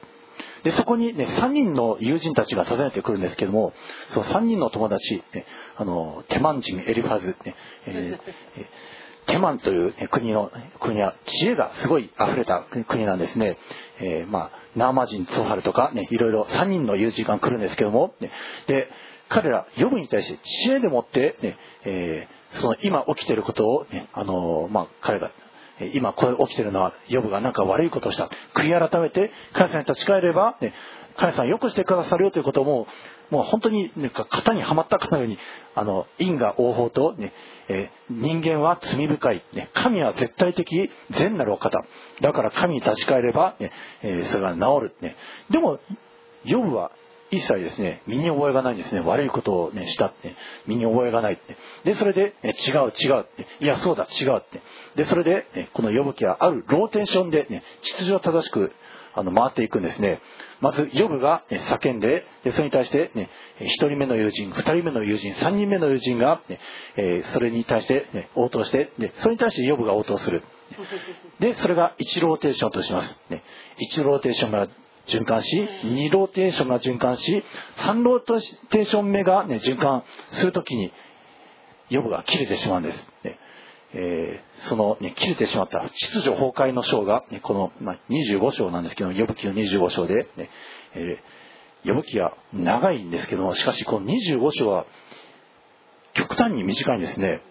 [0.64, 3.72] で、そこにね、3人の友人たちが訪ねてくるんですけども、
[4.10, 7.54] その3人の友達、ね、あの、テマン人エリファズ、ね、
[7.86, 13.58] えー、テマンという、国の、国は知恵がすごい溢れた国なんですね。
[14.00, 18.30] えー、まあ、ナーマ人、ツォハルとか、ね、いろいろ3人の友人が来るんですけども、ね、
[18.66, 18.88] で、
[19.28, 25.30] 彼ら、ヨブに対して知恵でもって、ね、えー、その今起きていることを、ね、あの、まあ、彼が
[25.94, 28.30] 今これ起きてるのはヨブが何か悪いことをした。
[28.54, 30.72] 悔い改めて神様に立ち返れば、ね、
[31.16, 32.86] 神様よくしてくださるよということも
[33.30, 35.38] もう本当になんか型にはまったかのように
[35.74, 37.32] あの因果応報とね、
[37.68, 41.84] え、人間は罪深い、ね、神は絶対的善なるお方。
[42.20, 43.72] だから神に立ち返れば、ね
[44.02, 45.16] え、それが治る、ね、
[45.50, 45.80] でも
[46.44, 46.92] ヨブは
[47.30, 49.00] 一切ですね身に覚えがないんですね。
[49.00, 51.56] 悪いことを、ね、したって、身に覚えがないって。
[51.84, 53.46] でそれで、ね、違う違うって。
[53.60, 54.62] いやそうだ違うって。
[54.96, 58.72] でそれで、ね、この呼ぶ記はあるローテーションで、ね、秩序正しく
[59.16, 60.20] あの回っていくんですね。
[60.60, 66.60] まずヨブが、ね、叫んででそれに対して、ね、1人目の友人2人目の友人3人目の友人が、ね
[66.96, 70.42] えー、それに対して、ね、応答してでそれに対してヨブが応答する。
[71.40, 73.42] でそれが1ローテーションとします、ね、
[73.94, 74.68] 1ローテーションが
[75.06, 77.42] 循環し2ローテーションが循環し
[77.78, 78.20] 3ロー
[78.70, 80.92] テーション目が、ね、循環するときに
[81.88, 83.38] ヨブが切れてしまうんです、ね。
[83.92, 90.50] えー、その、ね、切れてしまった秩序崩壊の章が、ね、この、まあ、25章なんですけどヨブ記の25章で、ね。
[90.94, 94.86] えー、呼ぶ記は長いんですけどもしかしこの25章は
[96.14, 97.42] 極端に短いんですね。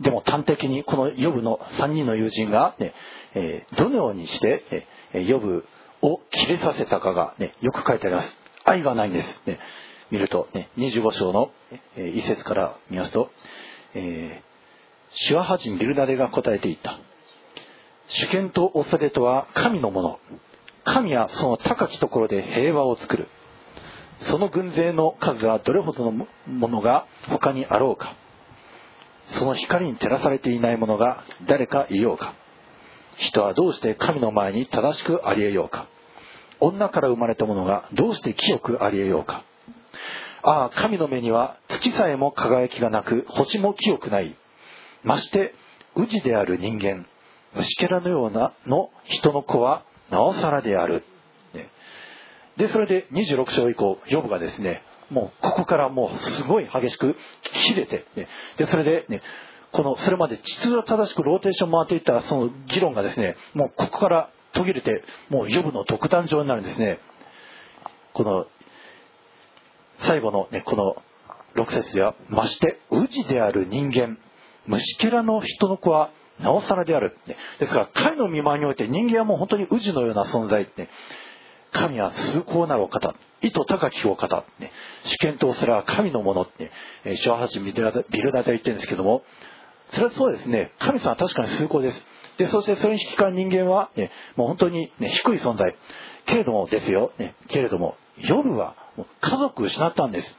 [0.00, 2.92] でも端的にこの呼ぶの3人の友人がね、
[3.34, 5.64] えー、どのようにして、えー、呼ぶ
[6.02, 8.34] を切れさせたかが、ね、よく書いてあります。
[8.64, 9.58] 愛がないんです、ね、
[10.10, 11.50] 見ると、ね、25章の、
[11.96, 13.30] えー、一節から見ますと、
[13.94, 14.56] えー
[15.18, 16.98] シュアハ人ビルダデが答えていった。
[18.08, 20.18] 主権と恐れとは神のもの。
[20.84, 23.28] 神はその高きところで平和を作る。
[24.20, 28.14] その軍勢の数はどれほどのものが他にあろうか。
[29.38, 32.34] その光に照らされていないものが誰かいようか。
[33.16, 35.88] 人はどうして神の前に正しくありえようか？
[36.60, 39.44] 女から生まれたものがどうして清くありえようか？
[40.42, 44.36] ああ神の目には月さえも輝きがなく星も清くない。
[45.02, 45.54] まして
[45.94, 47.06] 宇治である人間
[47.54, 51.04] 虫けらのようなの人の子はなおさらである、
[52.56, 57.16] でそれで26章以降ヨブがですねもうここからもうすごい激しく
[57.64, 59.22] 切れて、ね、でそれで、ね、
[59.76, 66.98] このそれまで秩序正しくローテーション回っていったその議論がですねもうここから途切れてもうヨブの独壇場になるんですね
[68.14, 68.46] この
[69.98, 70.96] 最後のねこの
[71.62, 74.16] 6節ではまして宇治である人間
[74.66, 76.10] 虫けらの人の子は
[76.40, 77.16] なおさらである。
[77.58, 80.90] ですから、神の見舞いにおいて人間はもう本当に宇治のような存在って、
[81.72, 84.70] 神は崇高なるお方、意図高きお方、ね、
[85.04, 86.70] 主権とそれは神のものって、
[87.04, 89.22] えー、シュアハチビルダで言ってるんですけども、
[89.92, 92.02] それはそうですね、神様は確かに崇高です。
[92.38, 95.76] で、そしてそれに引き換え人間は、ね、もう本当に、ね、低い存在。
[96.26, 98.74] けれどもですよ、ね、けれども、夜は
[99.20, 100.36] 家族を失ったんです。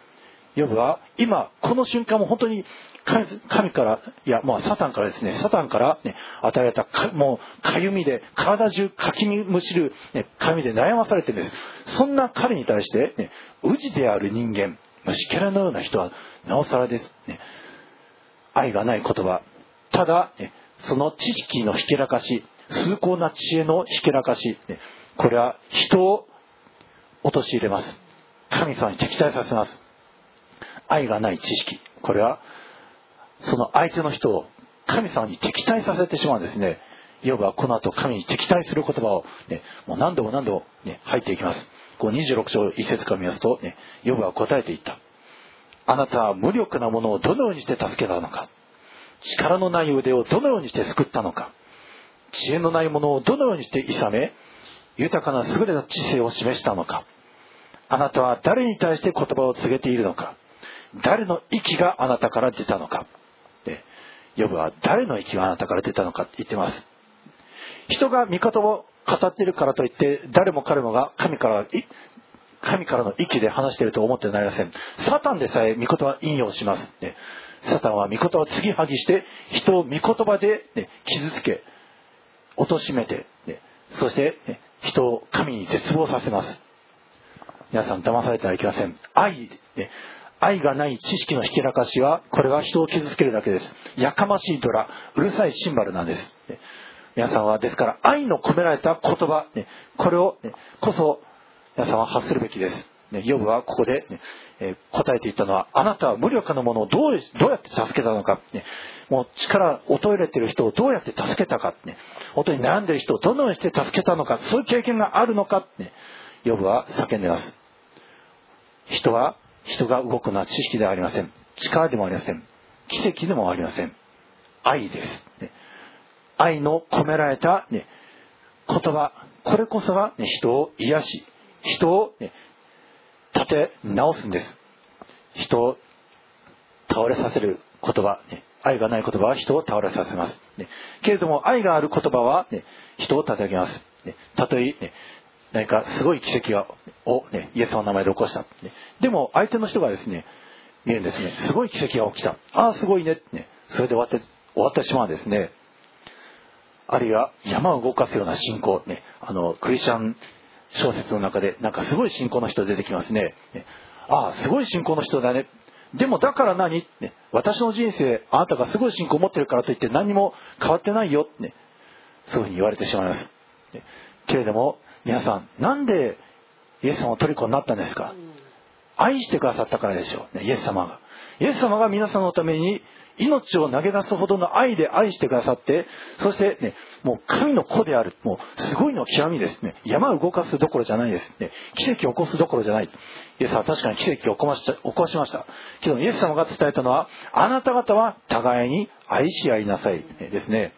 [0.57, 2.65] ヨブは今この瞬間も本当に
[3.05, 11.53] 神からいやまあサタンからですねサタンから、ね、与えられたかもうかゆみで体中かきむしる、ね、かゆみで悩まされてるんです
[11.97, 13.31] そんな彼に対して、ね、
[13.63, 16.11] 宇治である人間虫けらのような人は
[16.47, 17.39] なおさらです、ね、
[18.57, 19.41] 愛がない言葉。
[19.91, 20.31] ただ、
[20.79, 24.57] その知識のひけらかし崇高な知恵のひけらかし、
[25.17, 26.27] これは人を
[27.23, 27.95] 陥れます。
[28.49, 29.81] 神様に敵対させます。
[30.87, 31.79] 愛がない知識。
[32.01, 32.39] これは
[33.41, 34.45] その相手の人を
[34.87, 36.79] 神様に敵対させてしまうんですね。
[37.23, 41.67] ヨブはこの後神に敵対する言葉を、ね、もう何度も何度も、ね、入っていきます。
[41.99, 44.99] こう26章1節から見ますと、ね、ヨブは答えていった。
[45.87, 48.49] あなたは無力なものをどのようにして助けたのか。
[49.21, 51.51] 力のない腕をどのようにして救ったのか。
[52.31, 54.33] 知恵のないものをどのようにして諌め
[54.97, 57.05] 豊かな優れた知性を示したのか。
[57.87, 60.35] あなたは誰に対して言葉を告げているのか。
[61.03, 63.05] 誰の息があなたから出たのか。
[63.63, 63.83] で
[64.35, 66.87] ヨブは誰の息があなたから出たのかって言ってます。
[67.87, 71.65] 人が味方を語っているからといって誰も彼もが神から
[72.61, 74.71] 神からの息で話していると思ってなりません。
[74.99, 77.15] サタンでさえ御言葉引用します、ね、
[77.63, 81.63] サタンは御言葉を継ぎはぎして人を御言葉で、ね、傷つけ
[82.57, 86.59] 貶めて、ね、そして、ね、人を神に絶望させます。
[87.71, 88.97] 皆さん騙されてはいけません。
[89.13, 89.89] 愛、ね、
[90.39, 93.75] 愛がない知識のひけらかしはこれは人を傷つけるだけです。
[93.97, 96.37] やかましいドラうるさいシンバルなんです。
[97.15, 101.19] 皆さんはですから愛の込められた言葉、ね、これを、ね、こそ
[101.77, 102.75] 皆さんは発するべきです、
[103.11, 104.19] ね、ヨブはここで、ね
[104.59, 108.65] え、答えていったのはあなたは無力なものをどうどうやって助けたのか、ね、
[109.09, 111.95] もう力衰えてる人をどうやって助けたか、ね、
[112.33, 114.39] 本当に悩んでる人をどのようにして助けたのか。
[114.39, 115.93] そういう経験があるのか、ね、
[116.45, 117.53] ヨブは叫んでます。
[118.87, 121.31] 人は人が動くのは知識ではありません。
[121.57, 122.43] 力でもありません。
[122.87, 123.95] 奇跡でもありません。
[124.63, 125.51] 愛です、ね、
[126.37, 127.85] 愛の込められた、ね、
[128.67, 129.11] 言葉。
[129.43, 131.27] これこそが、ね、人を癒し。
[131.67, 132.31] 人を、ね、
[133.35, 134.57] 立て直すんです。
[135.35, 135.77] 人を
[136.89, 140.67] 倒れさせる言葉、ね、愛がない言葉は人を倒れさせます、ね、
[141.01, 142.63] けれども愛がある言葉は、ね、
[142.97, 144.93] 人を立て上げます、ね、たとえ、ね、
[145.53, 146.57] 何かすごい奇跡
[147.05, 148.47] を、ね、イエスの名前で起こした、ね、
[148.99, 150.25] でも相手の人がですね
[150.85, 151.33] 見るんですね。
[151.47, 152.37] すごい奇跡が起きた。
[152.53, 153.49] ああすごいねね。
[153.71, 154.21] それで終わって
[154.53, 155.51] 終わってしまうんですね。
[156.87, 160.15] あるいは山を動かすような信仰、ね、あのクリスチャン
[160.69, 163.35] 小説の中でなんかすごい信仰の人出てきますね。
[163.53, 163.65] ね
[164.09, 165.47] ああすごい信仰の人だね。
[165.93, 171.53] でもだから何、ね、私の人生あなたがすごい信仰を持ってるからといって何も変わってないよ、ね、
[172.27, 173.29] そういうふうに言われてしまいます、
[173.73, 173.83] ね、
[174.27, 176.17] けれども皆さんなんで
[176.83, 178.13] イエス様の虜になったんですか？
[178.97, 180.99] 愛してくださったからでしょう、ね、イエス様が。
[181.39, 182.81] イエス様が皆さんのために
[183.17, 185.85] 命を投げ出すほどの愛で愛してくださって、
[186.19, 188.15] そしてね、もう神の子である。
[188.23, 189.75] もうすごいの極みですね。
[189.85, 191.51] 山を動かすどころじゃないですね。
[191.75, 192.85] 奇跡を起こすどころじゃない。
[192.85, 195.45] イエスは確かに奇跡を起こし起こしました。
[195.81, 200.03] けどイエス様が伝えたのは、あなた方は互いに愛し合いなさい。
[200.19, 200.73] ですね。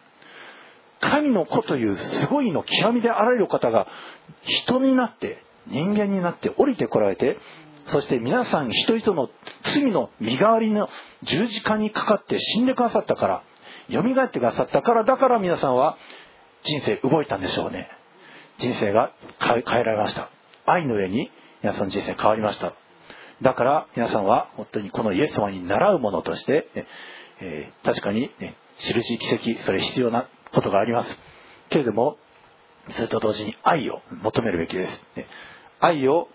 [1.00, 3.86] 神の子というすごいの極みであられる方が
[4.42, 7.38] 人になって人間になって降りてこられて
[7.86, 9.30] そして皆さん人々の
[9.74, 10.88] 罪の身代わりの
[11.22, 13.42] 十字架にかかって死んでくださったから、
[13.90, 15.96] 蘇ってくださったから、だから皆さんは
[16.62, 17.88] 人生動いたんでしょうね。
[18.58, 20.30] 人生が変えられました。
[20.66, 21.30] 愛の上に
[21.62, 22.74] 皆さん人生変わりました。
[23.42, 26.68] だから皆さんは本当にこのイエス様に習うものとして、
[27.40, 31.18] えー、確かに、ね、印、奇跡、それ必要なことがあります。
[31.70, 32.18] けれども、
[32.90, 35.06] それと同時に愛を求めるべきです。
[35.16, 35.26] ね
[35.80, 36.28] 愛を、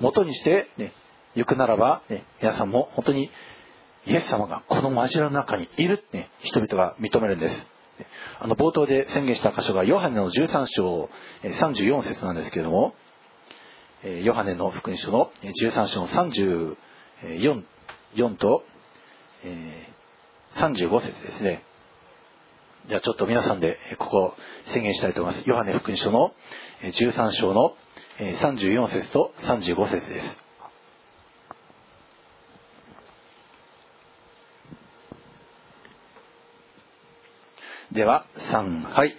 [0.00, 0.92] 元にして、ね、
[1.34, 3.30] 行くならば、ね、皆さんも本当に
[4.06, 7.66] イエス様がこの交わりの中にいる、ね、人々が認めるんです。
[8.40, 11.10] あの冒頭で宣言した箇所がヨハネの13章
[11.42, 12.94] 34節なんですけれども、
[14.22, 16.76] ヨハネの福音書の13章の34
[18.16, 18.64] 4と
[19.44, 19.88] え
[20.56, 21.62] 35節ですね。
[22.88, 24.34] じゃあちょっと皆さんでここ
[24.72, 25.48] 宣言したいと思います。
[25.48, 26.32] ヨハネ福音書の
[26.82, 27.74] 13章の
[28.20, 30.50] 34節と35節です。
[37.92, 39.14] では、3、はい。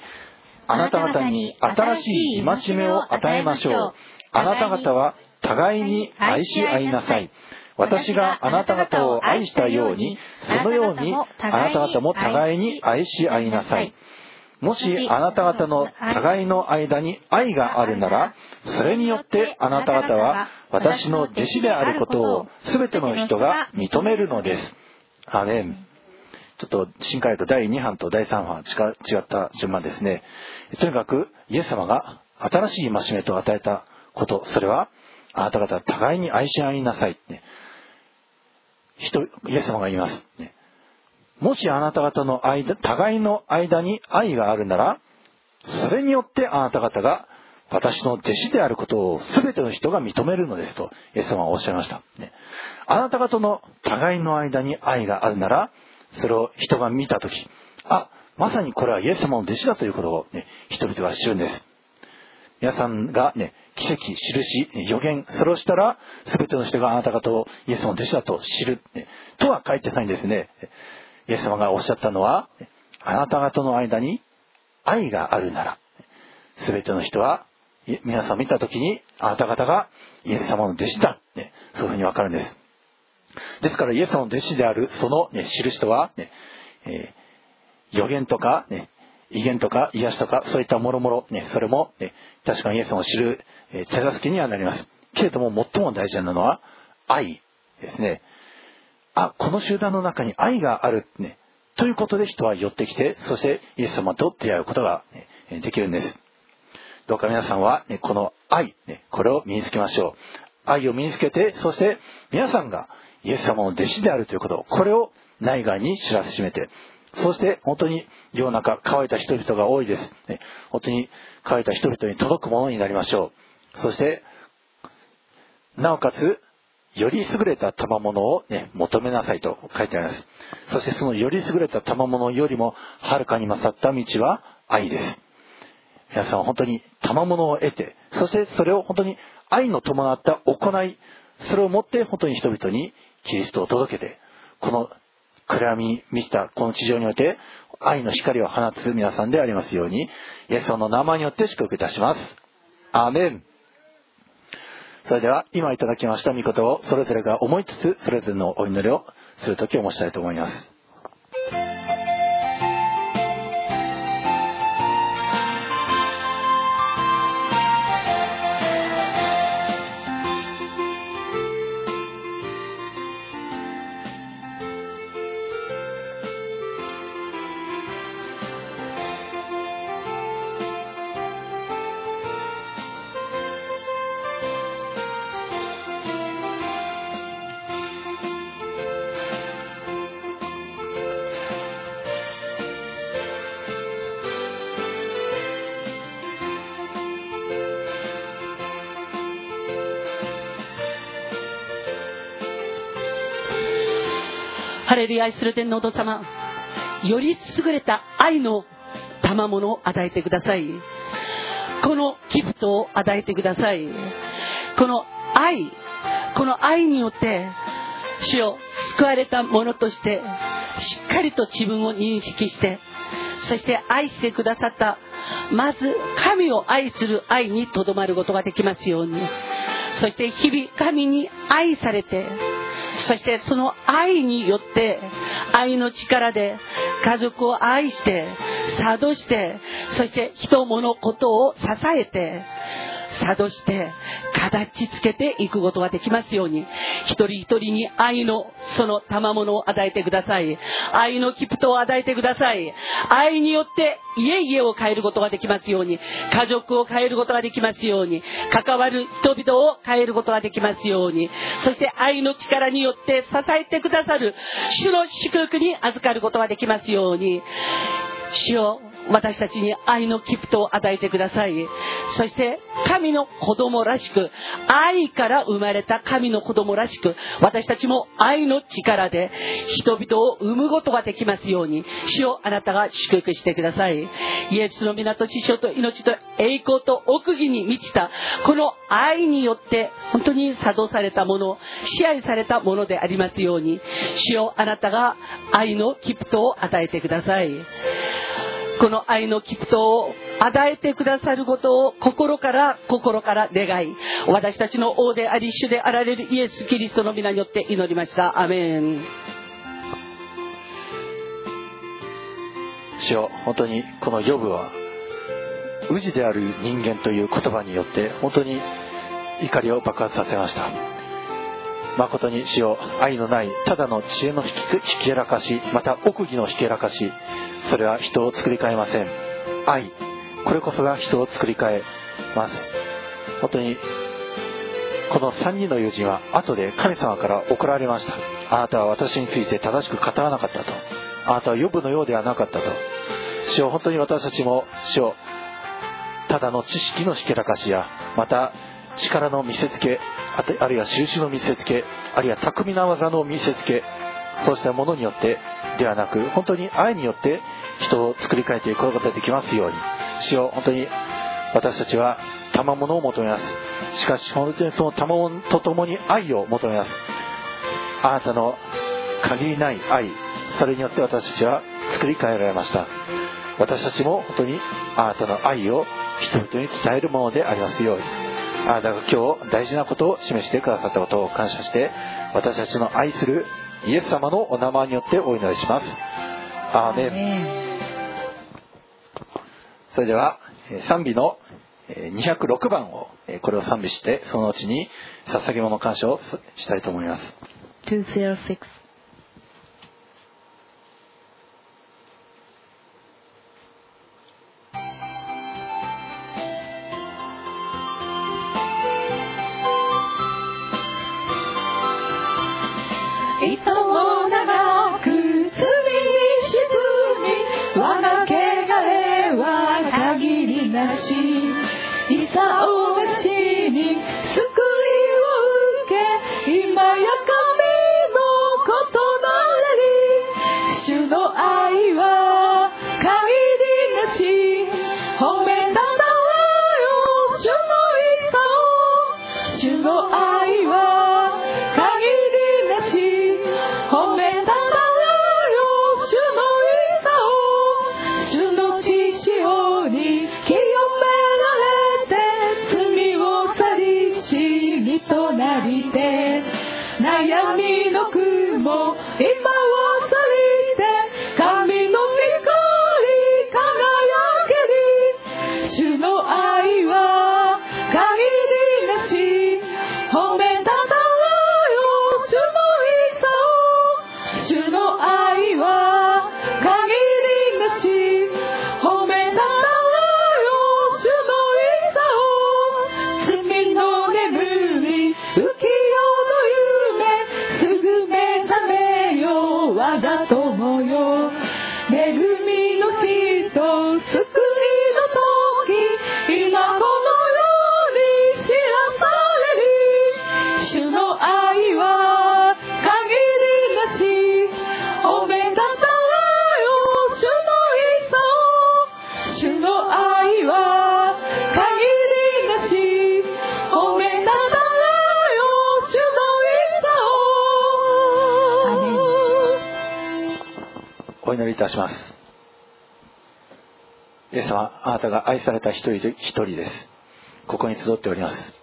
[0.68, 3.94] あなた方に新しい戒めを与えましょう。
[4.32, 7.30] あなた方は互いに愛し合いなさい。
[7.78, 13.94] 私があなた方を愛したように、そのようにあなた方も互いに愛し合いなさい。
[14.62, 18.36] もしあなた方の互いの間に愛があるなら、
[18.66, 24.76] それによってあなた方は私の弟子であることを全ての人が認めるのです。
[25.26, 25.88] アメン。
[26.60, 30.22] ちょっと新海と第2版と第3版違った順番ですね。
[30.80, 33.84] とにかくイエス様が新しい戒めと与えた
[34.14, 34.90] こと、それは
[35.34, 37.20] あなた方互いに愛し合いなさい。
[37.30, 37.42] ね、
[38.98, 40.28] 人、イエス様が言います。
[40.38, 40.54] ね
[41.42, 45.00] もしあなた方の間、互いの間に愛があるなら、
[45.66, 47.28] それによってあなた方が
[47.72, 52.04] 私の弟子であることを全ての人が認めるのですと、イエス様はおっしゃいました。
[52.20, 52.32] ね、
[52.86, 55.72] あなた方の互いの間に愛があるなら、
[56.20, 57.50] それを人が見たとき、
[57.86, 61.62] あ、まさにこれはイエス様の弟子だということを、ね、人々は知るんです。
[62.60, 69.08] 皆さんがね、奇跡、印、予言、それをしたら、全ての人があなた方をイエス様の弟子だと知る、ね、
[69.38, 70.50] とは書いてないんですね。
[71.28, 72.50] イエス様がおっしゃったのは、
[73.04, 74.22] あなた方の間に
[74.84, 75.80] 愛があるなら、
[76.66, 77.46] すべての人は、
[78.04, 79.90] 皆さん見たときに、あなた方が
[80.24, 82.58] イエス様の弟子だ、ね、そういうふうにわかるんです。
[83.62, 86.32] ですから、イエス様の弟子である、その、ね、印とは、ね
[86.86, 88.90] えー、予言とか、ね、
[89.30, 92.14] 威厳とか癒しとか、そういったもろもろ、ね、それも、ね、
[92.46, 93.44] 確かにイエス様を知る、
[93.74, 94.88] え、手助けにはなります。
[95.14, 96.62] けれども、最も大事なのは、
[97.08, 97.42] 愛
[97.82, 98.22] ですね。
[99.14, 101.38] あ、この集団の中に愛がある、ね。
[101.76, 105.04] ということで人は寄ってきて、そしてイエス様と出会うことが、
[105.50, 106.18] ね、できるんです。
[107.08, 110.70] どうか皆さんは、ね、この愛、ね、これを身につけましょう。
[110.70, 111.98] 愛を身につけて、そして
[112.32, 112.88] 皆さんが
[113.24, 116.70] イエス様の弟子であるということ、これを内外に知らせしめて、
[117.16, 120.14] そして本当に世の中乾いた人々が多いです。
[120.28, 120.40] ね、
[120.70, 121.10] 本当に
[121.44, 123.32] 乾いた人々に届くものになりましょ
[123.76, 123.80] う。
[123.80, 124.24] そして、
[125.78, 126.42] なおかつ
[126.96, 130.28] より優れた賜物を、ね、求めなさいと書いてあります。
[130.74, 135.20] そしてそのより優れた賜物よりもはるかに勝った道は愛です。
[136.12, 139.18] 皆さん本当に賜物を得て、そしてそれを本当に
[139.50, 140.98] 愛の伴った行い、
[141.50, 142.94] それをもって本当に人々に
[143.24, 144.20] キリストを届けて、
[144.60, 144.90] この
[145.48, 147.38] 暗闇に満ちたこの地上において、
[147.82, 150.08] 愛の光を放つ皆さんでありますようにイ
[150.50, 152.20] エス様の名前によって祝福いたします
[152.92, 153.44] アーメン
[155.08, 159.06] それでは今いただきました御言をそれぞれが思いつつそれぞれのお祈りを
[159.40, 160.71] する時を申したいと思います。
[205.12, 206.22] ハレルヤ愛する天皇お父様
[207.04, 208.64] より優れた愛の
[209.22, 210.70] 賜物を与えてください。
[211.84, 213.90] このギフトを与えてください。
[214.78, 215.04] この
[215.36, 215.70] 愛
[216.38, 217.50] この愛によって
[218.22, 218.58] 主を
[218.92, 220.22] 救われた者として
[220.80, 222.80] しっかりと自分を認識して
[223.50, 224.98] そして愛してくださった
[225.52, 225.80] まず
[226.24, 229.22] 神を愛する愛にとどまることができますように。
[229.96, 232.26] そして日々神に愛されて
[233.02, 235.00] そしてその愛によって
[235.54, 236.58] 愛の力で
[237.04, 238.28] 家族を愛して
[238.78, 239.60] 諭して
[239.92, 241.62] そして人物ことを支
[241.98, 242.44] えて
[243.20, 243.92] 諭して
[244.42, 246.66] 形つけていくことができますように。
[247.06, 250.58] 一人一人に愛のその賜物を与えてください。
[250.94, 252.74] 愛のギフトを与えてください。
[253.10, 256.00] 愛によって家々を変えることができますように。
[256.34, 258.24] 家族を変えることができますように。
[258.52, 261.30] 関わる人々を変えることができますように。
[261.60, 264.34] そして愛の力によって支えてくださる
[264.70, 267.42] 主の祝福に預かることができますように。
[268.32, 271.68] 主よ私たちに愛のギフトを与えてください。
[272.18, 274.30] そして神の子供らしく
[274.68, 279.32] 愛から生まれた神の子供らしく私たちも愛の力で
[279.68, 284.08] 人々を生むことができますように主をあなたが祝福してください。
[284.52, 288.10] イエスの皆と知性と命と栄光と奥義に満ちた
[288.46, 293.80] この愛によって本当に作動されたもの支配されたものでありますように
[294.16, 295.16] 主をあなたが
[295.52, 297.52] 愛のギフトを与えてください。
[298.82, 303.96] この愛のギフトを与えてくださることを心から心から願い
[304.28, 308.42] 私たちの王であり主であられるイエス・キリストの皆によって祈りました。
[308.42, 309.06] アメン。
[313.02, 314.72] 主よ本当にこのヨブは
[315.92, 318.60] 氏である人間という言葉によって本当に
[319.44, 321.01] 怒りを爆発させました。
[321.98, 324.52] 誠に主よ愛のないただの知恵のひ
[325.04, 327.12] きらかしまた奥義のひきらかし
[327.70, 329.08] それは人を作り変えません。
[329.66, 329.92] 愛。
[330.46, 331.84] これこそが人を作り変え
[332.36, 332.56] ます。
[333.42, 333.78] 本当に
[335.12, 338.16] この3人の友人は後で神様から怒られました。
[338.50, 340.74] あなたは私について正しく語らなかったと。
[341.28, 342.66] あなたは予部のようではなかったと。
[343.52, 345.16] 主よ本当に私たちも主よ
[346.30, 347.86] ただの知識のひけらかしや
[348.16, 348.54] また
[348.98, 350.00] 力の見せつけ
[350.36, 351.84] あるいは印の見せつけ
[352.16, 353.84] あるいは巧みな技の見せつけ
[354.46, 355.38] そうしたものによって
[355.78, 357.42] ではなく本当に愛によって
[357.82, 359.76] 人を作り変えていくことができますように。
[360.22, 360.88] 主よ本当に
[361.54, 362.18] 私たちは
[362.54, 364.00] 賜物を求めます。
[364.02, 366.92] しかし本当にその賜物とともに愛を求めます。
[368.04, 368.56] あなたの
[369.24, 370.12] 限りない愛
[370.60, 371.62] それによって私たちは
[371.94, 372.88] 作り変えられました。
[373.60, 374.60] 私たちも本当に
[374.96, 375.86] あなたの愛を
[376.20, 378.31] 人々に伝えるものでありますように。
[378.68, 381.92] あなたが今日大事なことを示してくださったことを感謝して
[382.34, 383.46] 私たちの愛する
[383.88, 385.86] イエス様のお名前によってお祈りします。
[386.74, 387.72] アーメン。
[389.96, 390.40] それでは
[390.88, 391.40] 賛美の
[391.90, 393.10] 206番を
[393.42, 394.90] これを賛美してそのうちに
[395.26, 396.20] 捧げ物感謝を
[396.56, 397.38] したいと思います。
[397.88, 398.58] 206
[421.02, 421.51] 心。
[525.02, 526.90] なたが愛された一人一人です。
[527.48, 528.54] ここに集っております。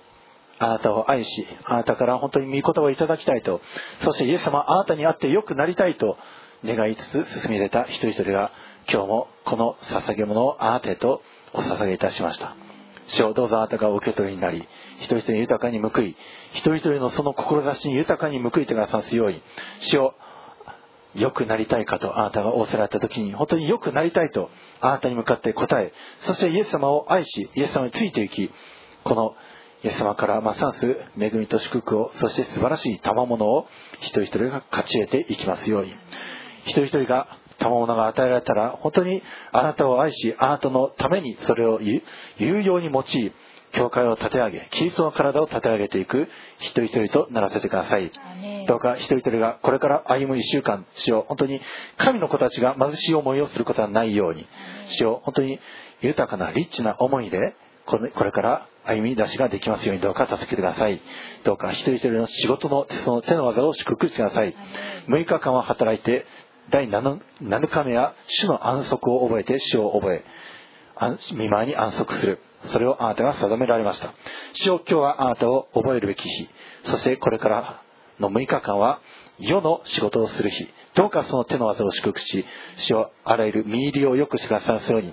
[0.61, 3.61] あなたを愛しあなたから本当に御言葉をいただきたいと。
[4.03, 6.17] そしてイエス様あなたに会って良くなりたいと。
[6.65, 8.51] 願いつつ進み出た一人一人が
[8.91, 12.57] 今日もこの捧げ物をあなたへとお捧げいたしました。
[13.09, 14.67] 主をどうぞあなたがお受け取りになり
[14.99, 16.17] 一人一人豊かに報い
[16.53, 19.41] 一人一人のその志に豊かに報いてくださすように。
[19.81, 20.15] 主を
[21.15, 25.93] 良くなりたいかとあなたが仰せられた時に本当に良くなりたいとあなたに向かって答え
[26.27, 28.51] そしてイエス様を愛しイエス様についていき
[29.05, 29.35] この
[29.85, 33.67] イエス様からますます恵みと祝福をそして素晴らしい賜物を
[34.01, 35.93] 一人一人が勝ち得ていきますように。
[36.65, 39.23] 一人一人が賜物が与えられたら本当に
[39.53, 42.03] あなたを愛しあなたのためにそれを有
[42.39, 43.33] 有用に用い
[43.73, 46.29] 教会を立て上げキリストの体を立て上げていく
[46.61, 48.11] 一人一人とならせてください。
[48.67, 51.61] どうか一人一人がこれから歩む一週間主を本当に
[51.97, 54.47] 神の子たちが貧しい思いをすることはないように
[54.91, 55.61] 主を本当に
[56.01, 61.01] 豊かなリッチな思いでこれから歩み出しができますようにどうか助けてください。
[61.45, 64.55] どうか一人一人の仕事のその手の技を祝福してください。
[65.09, 66.27] 6日間は働いて
[66.71, 70.25] 第 7, 7日目は主の安息を覚えて主を覚え
[70.97, 74.15] 安見舞いに安息するそれをあなたが定められました。
[74.55, 76.49] 主を今日はあなたを覚えるべき日。
[76.85, 77.83] そしてこれから
[78.21, 79.01] の6日間は
[79.39, 80.69] 世の仕事をする日。
[80.95, 82.45] どうかその手の技を祝福し
[82.79, 85.13] 主をあらゆる身入りを良くしてくださいますように。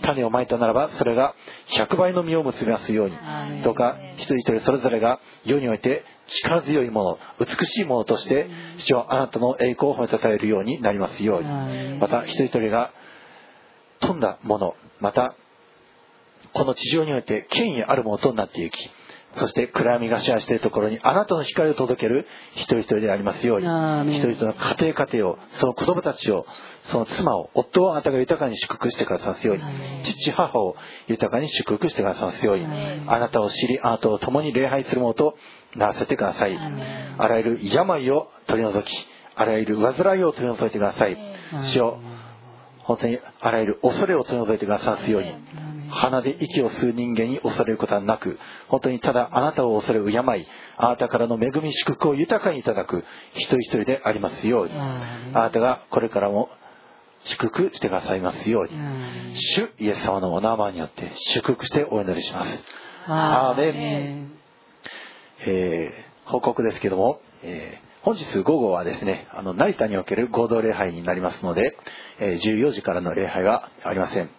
[0.00, 1.34] 種をまいたならばそれが
[1.72, 3.16] 100倍の実を結びますように。
[3.62, 8.48] どうか一人一人それぞれが世において力強いもの美しいものとして
[8.78, 11.98] 主をあなたの栄光を褒めたたえるようになりますように。
[11.98, 12.92] また一人一人が
[14.00, 15.34] 富んだものまた
[16.58, 18.90] この地上において権威あるものとなっていき
[19.36, 23.66] そして暗闇が支配しているところにあなたの光を届ける一人一人でありますように
[24.18, 26.44] 人一人の家庭家庭をその子供たちを
[26.84, 29.62] その妻を夫をあなたが豊かに祝福してくださすように
[30.02, 30.74] 父母を
[31.06, 32.64] 豊かに祝福してくださすように
[33.06, 35.36] あなたを知りあなたを共に礼拝するものと
[35.76, 36.56] ならせてください。
[36.56, 38.92] あらゆる病を取り除き
[39.36, 41.16] あらゆる患いを取り除いてください。
[41.64, 41.98] 主を
[42.78, 45.34] 本当にあらゆる恐れを取り除いてくださすように
[45.90, 48.38] 鼻で息を吸う人間に恐れることはなく
[48.68, 50.46] 本当にただあなたを恐れ敬い
[50.76, 53.04] あなたからの恵み祝福を豊かにいただく
[53.34, 54.72] 一人一人でありますように。
[54.74, 56.48] あなたがこれからも
[57.24, 59.36] 祝福してくださいますように。
[59.36, 62.58] 主イエス様のお名前によって祝福してお祈りします。
[63.06, 64.32] アーメン。
[65.46, 71.76] えー報告ですけども、えー本日午後はですねあの成田における合同礼拝になりますので、
[72.20, 74.30] えー14時からの礼拝はありません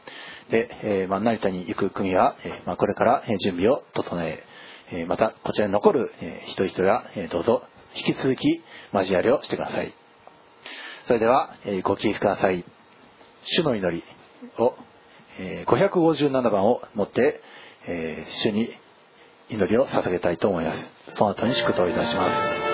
[0.50, 4.44] で、えーま、成田に行く組は、えま、これから準備を整え
[4.92, 7.64] えまたこちらに残る、え人一人は、えどうぞ
[7.96, 8.62] 引き続き
[8.94, 9.94] 交わりをしてください。
[11.06, 12.66] それでは、えご起立ください。
[13.44, 14.04] 主の祈り
[14.58, 14.76] を、
[15.40, 17.42] え557番を持って、
[17.88, 18.70] えー主に
[19.50, 20.94] 祈りを捧げたいと思います。
[21.16, 22.62] その後に祝祷いたします「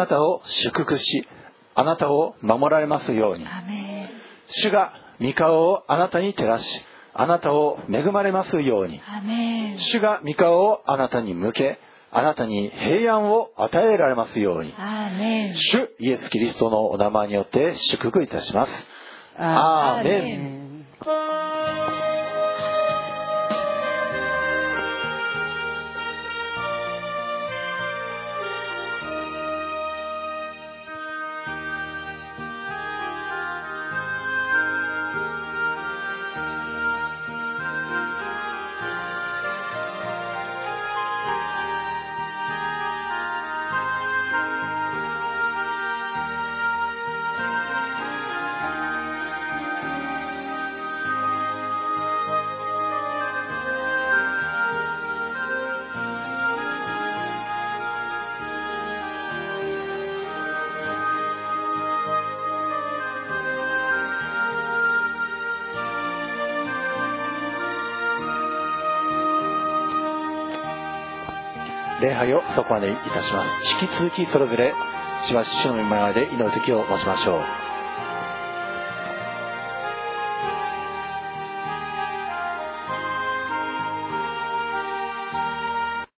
[0.00, 1.28] なたを祝福し
[1.74, 3.46] あなたを守られますように。
[4.48, 9.00] 主が御顔をあなたに照らしあなたを恵まれますように。
[9.78, 11.78] 主が御顔をあなたに向け
[12.12, 14.74] あなたに平安を与えられますように。
[15.54, 18.86] 主イエス・キリストのお名前によって祝福いたします。
[19.36, 20.86] アーメン
[72.20, 73.82] 拝をそこまでいたします。
[73.82, 74.74] 引き続きそれぞれ
[75.26, 77.59] しばし主の御前で祈る時を持ちましょう。